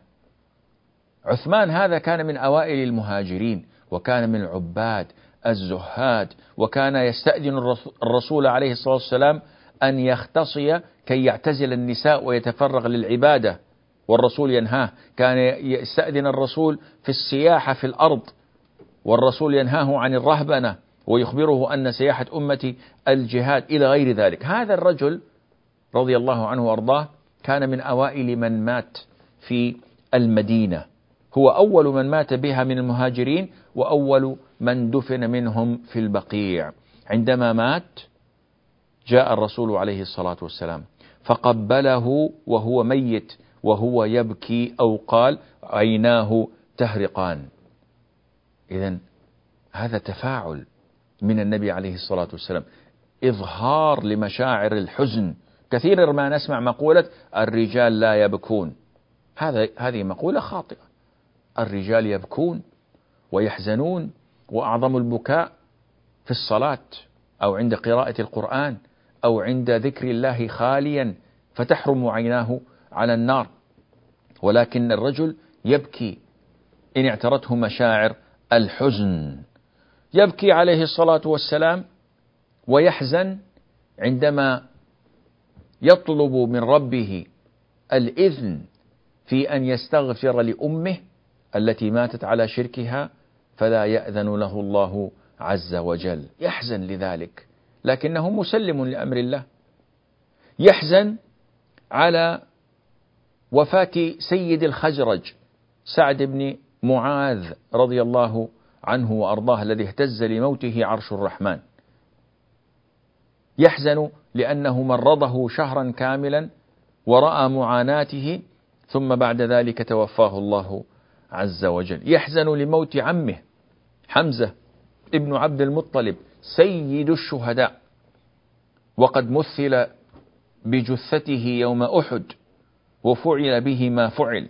عثمان 1.25 1.71
هذا 1.71 1.99
كان 1.99 2.27
من 2.27 2.37
أوائل 2.37 2.89
المهاجرين 2.89 3.67
وكان 3.91 4.29
من 4.29 4.43
العباد 4.43 5.07
الزهاد 5.47 6.33
وكان 6.57 6.97
يستأذن 6.97 7.77
الرسول 8.03 8.47
عليه 8.47 8.73
الصلاة 8.73 8.95
والسلام 8.95 9.43
أن 9.83 9.99
يختصي 9.99 10.81
كي 11.07 11.25
يعتزل 11.25 11.73
النساء 11.73 12.25
ويتفرغ 12.25 12.87
للعبادة. 12.87 13.59
والرسول 14.09 14.51
ينهاه. 14.51 14.91
كان 15.17 15.39
يستأذن 15.65 16.27
الرسول 16.27 16.79
في 17.03 17.09
السياحة 17.09 17.73
في 17.73 17.87
الأرض. 17.87 18.23
والرسول 19.05 19.55
ينهاه 19.55 19.99
عن 19.99 20.15
الرهبنة. 20.15 20.77
ويخبره 21.07 21.75
أن 21.75 21.93
سياحة 21.93 22.27
أمتي 22.35 22.77
الجهاد 23.09 23.65
إلى 23.71 23.87
غير 23.87 24.17
ذلك. 24.17 24.45
هذا 24.45 24.75
الرجل 24.75 25.21
رضي 25.95 26.17
الله 26.17 26.47
عنه 26.47 26.67
وأرضاه 26.67 27.09
كان 27.43 27.69
من 27.69 27.81
أوائل 27.81 28.37
من 28.37 28.65
مات 28.65 28.99
في 29.49 29.77
المدينة. 30.15 30.85
هو 31.39 31.49
أول 31.49 31.87
من 31.87 32.11
مات 32.11 32.35
بها 32.35 32.65
من 32.65 32.79
المهاجرين 32.79 33.51
وأول 33.75 34.37
من 34.61 34.91
دفن 34.91 35.31
منهم 35.31 35.79
في 35.93 35.99
البقيع. 35.99 36.73
عندما 37.07 37.53
مات 37.53 38.01
جاء 39.07 39.33
الرسول 39.33 39.77
عليه 39.77 40.03
الصلاة 40.03 40.37
والسلام 40.43 40.85
فقبله 41.25 42.31
وهو 42.47 42.85
ميت 42.85 43.33
وهو 43.63 44.05
يبكي 44.05 44.75
أو 44.81 44.97
قال 44.97 45.39
عيناه 45.63 46.49
تهرقان. 46.77 47.49
إذا 48.71 48.99
هذا 49.73 49.99
تفاعل. 49.99 50.67
من 51.25 51.41
النبي 51.41 51.71
عليه 51.71 51.95
الصلاة 51.95 52.29
والسلام. 52.33 52.65
إظهار 53.25 54.05
لمشاعر 54.05 54.73
الحزن. 54.73 55.35
كثيرا 55.71 56.13
ما 56.13 56.29
نسمع 56.29 56.61
مقولة 56.61 57.05
الرجال 57.37 58.01
لا 58.01 58.23
يبكون. 58.23 58.77
هذا 59.37 59.69
هذه 59.77 60.03
مقولة 60.03 60.41
خاطئة. 60.41 60.85
الرجال 61.59 62.07
يبكون 62.07 62.63
ويحزنون 63.33 64.11
وأعظم 64.49 64.97
البكاء 64.97 65.53
في 66.25 66.31
الصلاة 66.31 66.89
أو 67.43 67.57
عند 67.57 67.75
قراءة 67.75 68.21
القرآن 68.21 68.77
أو 69.25 69.41
عند 69.41 69.71
ذكر 69.71 70.11
الله 70.11 70.49
خاليا 70.49 71.15
فتحرم 71.55 72.07
عيناه 72.09 72.61
على 72.93 73.15
النار. 73.15 73.49
ولكن 74.43 74.93
الرجل 74.93 75.37
يبكي 75.65 76.19
إن 76.97 77.07
اعترته 77.07 77.55
مشاعر 77.55 78.17
الحزن. 78.53 79.39
يبكي 80.15 80.53
عليه 80.53 80.83
الصلاة 80.83 81.21
والسلام 81.25 81.85
ويحزن 82.67 83.39
عندما 83.99 84.63
يطلب 85.83 86.33
من 86.33 86.61
ربه 86.61 87.27
الإذن 87.93 88.61
في 89.27 89.57
أن 89.57 89.65
يستغفر 89.65 90.43
لأمه 90.43 90.97
التي 91.57 91.91
ماتت 91.91 92.25
على 92.25 92.49
شركها 92.49 93.11
فلا 93.57 93.85
يأذن 93.85 94.37
له 94.37 94.61
الله 94.61 95.11
عز 95.41 95.75
وجل. 95.75 96.25
يحزن 96.41 96.81
لذلك 96.81 97.47
لكنه 97.85 98.31
مسلم 98.31 98.85
لأمر 98.85 99.17
الله. 99.17 99.43
يحزن 100.59 101.17
على 101.91 102.43
وفاة 103.53 104.15
سيد 104.31 104.63
الخزرج 104.63 105.33
سعد 105.97 106.23
بن 106.23 106.57
معاذ 106.83 107.53
رضي 107.75 108.03
الله 108.03 108.49
عنه 108.85 109.13
وأرضاه 109.13 109.63
الذي 109.63 109.89
اهتز 109.89 110.23
لموته 110.23 110.87
عرش 110.87 111.13
الرحمن. 111.13 111.59
يحزن 113.59 114.11
لأنه 114.35 114.83
مرضه 114.83 115.49
شهرا 115.49 115.91
كاملا 115.91 116.49
ورأى 117.07 117.49
معاناته 117.49 118.43
ثم 118.87 119.17
بعد 119.17 119.43
ذلك 119.43 119.89
توفاه 119.89 120.39
الله 120.39 120.85
عز 121.33 121.65
وجل. 121.65 122.13
يحزن 122.13 122.49
لموت 122.49 122.97
عمه 122.97 123.39
حمزة 124.09 124.53
ابن 125.15 125.37
عبد 125.37 125.61
المطلب 125.61 126.17
سيد 126.57 127.11
الشهداء. 127.11 127.81
وقد 128.97 129.31
مثل 129.31 129.87
بجثته 130.65 131.47
يوم 131.47 131.83
أحد 131.83 132.25
وفعل 133.05 133.61
به 133.61 133.91
ما 133.91 134.09
فعل. 134.09 134.49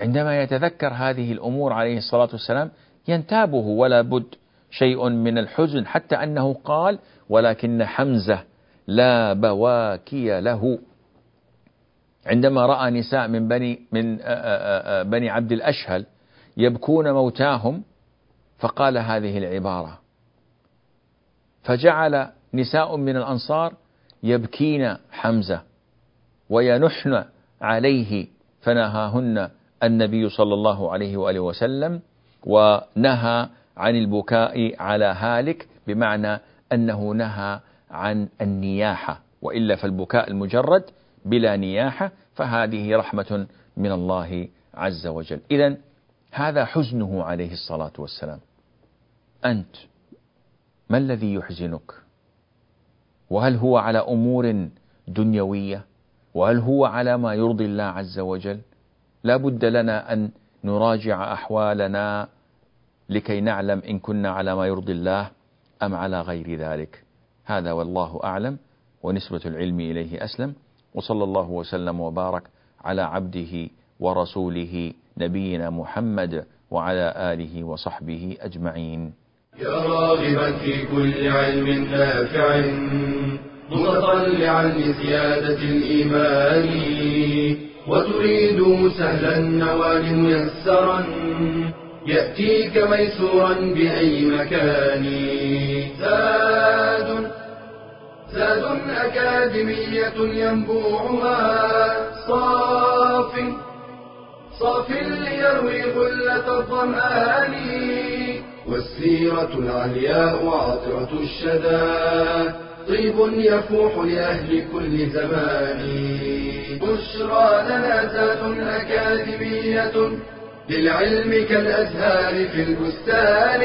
عندما 0.00 0.42
يتذكر 0.42 0.88
هذه 0.88 1.32
الأمور 1.32 1.72
عليه 1.72 1.98
الصلاة 1.98 2.28
والسلام 2.32 2.70
ينتابه 3.08 3.56
ولا 3.56 4.00
بد 4.02 4.34
شيء 4.70 5.08
من 5.08 5.38
الحزن 5.38 5.86
حتى 5.86 6.14
أنه 6.14 6.54
قال 6.54 6.98
ولكن 7.28 7.84
حمزة 7.84 8.44
لا 8.86 9.32
بواكي 9.32 10.40
له. 10.40 10.78
عندما 12.26 12.66
رأى 12.66 12.90
نساء 12.90 13.28
من 13.28 13.48
بني 13.48 13.80
من 13.92 14.16
بني 15.10 15.30
عبد 15.30 15.52
الأشهل 15.52 16.06
يبكون 16.56 17.10
موتاهم 17.10 17.82
فقال 18.58 18.98
هذه 18.98 19.38
العبارة. 19.38 20.00
فجعل 21.62 22.28
نساء 22.54 22.96
من 22.96 23.16
الأنصار 23.16 23.74
يبكين 24.22 24.96
حمزة 25.10 25.62
وينحن 26.50 27.24
عليه 27.60 28.26
فنهاهن 28.60 29.50
النبي 29.82 30.28
صلى 30.28 30.54
الله 30.54 30.92
عليه 30.92 31.16
وآله 31.16 31.40
وسلم 31.40 32.00
ونهى 32.44 33.48
عن 33.76 33.96
البكاء 33.96 34.82
على 34.82 35.04
هالك 35.04 35.68
بمعنى 35.86 36.40
أنه 36.72 37.10
نهى 37.10 37.60
عن 37.90 38.28
النياحة. 38.40 39.20
وإلا 39.42 39.76
فالبكاء 39.76 40.30
المجرد 40.30 40.84
بلا 41.24 41.56
نياحة 41.56 42.12
فهذه 42.34 42.96
رحمة 42.96 43.46
من 43.76 43.92
الله 43.92 44.48
عز 44.74 45.06
وجل. 45.06 45.40
إذا 45.50 45.76
هذا 46.32 46.64
حزنه 46.64 47.24
عليه 47.24 47.52
الصلاة 47.52 47.92
والسلام. 47.98 48.40
أنت 49.44 49.76
ما 50.90 50.98
الذي 50.98 51.34
يحزنك؟ 51.34 51.92
وهل 53.30 53.56
هو 53.56 53.76
على 53.76 53.98
أمور 53.98 54.68
دنيوية؟ 55.08 55.84
وهل 56.34 56.58
هو 56.58 56.84
على 56.84 57.16
ما 57.16 57.34
يرضي 57.34 57.64
الله 57.64 57.84
عز 57.84 58.18
وجل؟ 58.18 58.60
لا 59.24 59.36
بد 59.36 59.64
لنا 59.64 60.12
أن 60.12 60.30
نراجع 60.64 61.32
أحوالنا 61.32 62.28
لكي 63.08 63.40
نعلم 63.40 63.82
إن 63.88 63.98
كنا 63.98 64.30
على 64.30 64.54
ما 64.54 64.66
يرضي 64.66 64.92
الله 64.92 65.30
أم 65.82 65.94
على 65.94 66.20
غير 66.20 66.54
ذلك. 66.54 67.04
هذا 67.44 67.72
والله 67.72 68.20
أعلم 68.24 68.58
ونسبة 69.02 69.40
العلم 69.46 69.80
إليه 69.80 70.24
أسلم. 70.24 70.54
وصلى 70.94 71.24
الله 71.24 71.50
وسلم 71.50 72.00
وبارك 72.00 72.42
على 72.84 73.02
عبده 73.02 73.68
ورسوله 74.00 74.92
نبينا 75.18 75.70
محمد 75.70 76.44
وعلى 76.70 77.14
آله 77.16 77.64
وصحبه 77.64 78.36
أجمعين. 78.40 79.12
يا 79.58 79.76
راغبا 79.76 80.58
في 80.58 80.86
كل 80.86 81.28
علم 81.28 81.84
نافع 81.84 82.66
متطلعا 83.70 84.66
لزيادة 84.66 85.58
الإيمان. 85.58 86.68
وتريد 87.88 88.90
سهلا 88.98 89.38
النوال 89.38 90.16
ميسرا 90.16 91.04
يأتيك 92.06 92.76
ميسورا 92.76 93.52
بأي 93.52 94.24
مكان؟ 94.24 95.04
زاد 96.00 97.30
زاد 98.32 98.64
أكاديمية 98.90 100.44
ينبوعها 100.44 101.50
صاف. 102.28 103.32
صاف 104.60 104.90
ليروي 104.90 105.82
غلة 105.82 106.58
الظمآن. 106.58 107.54
والسيرة 108.68 109.50
العلياء 109.58 110.48
عطرة 110.48 111.10
الشدى. 111.22 112.67
طيب 112.88 113.14
يفوح 113.36 113.96
لأهل 114.04 114.62
كل 114.72 115.06
زمان. 115.10 115.78
بشرى 116.82 117.64
لنا 117.68 118.12
ذات 118.12 118.42
أكاديمية 118.60 119.92
للعلم 120.68 121.46
كالأزهار 121.48 122.48
في 122.48 122.62
البستان. 122.62 123.62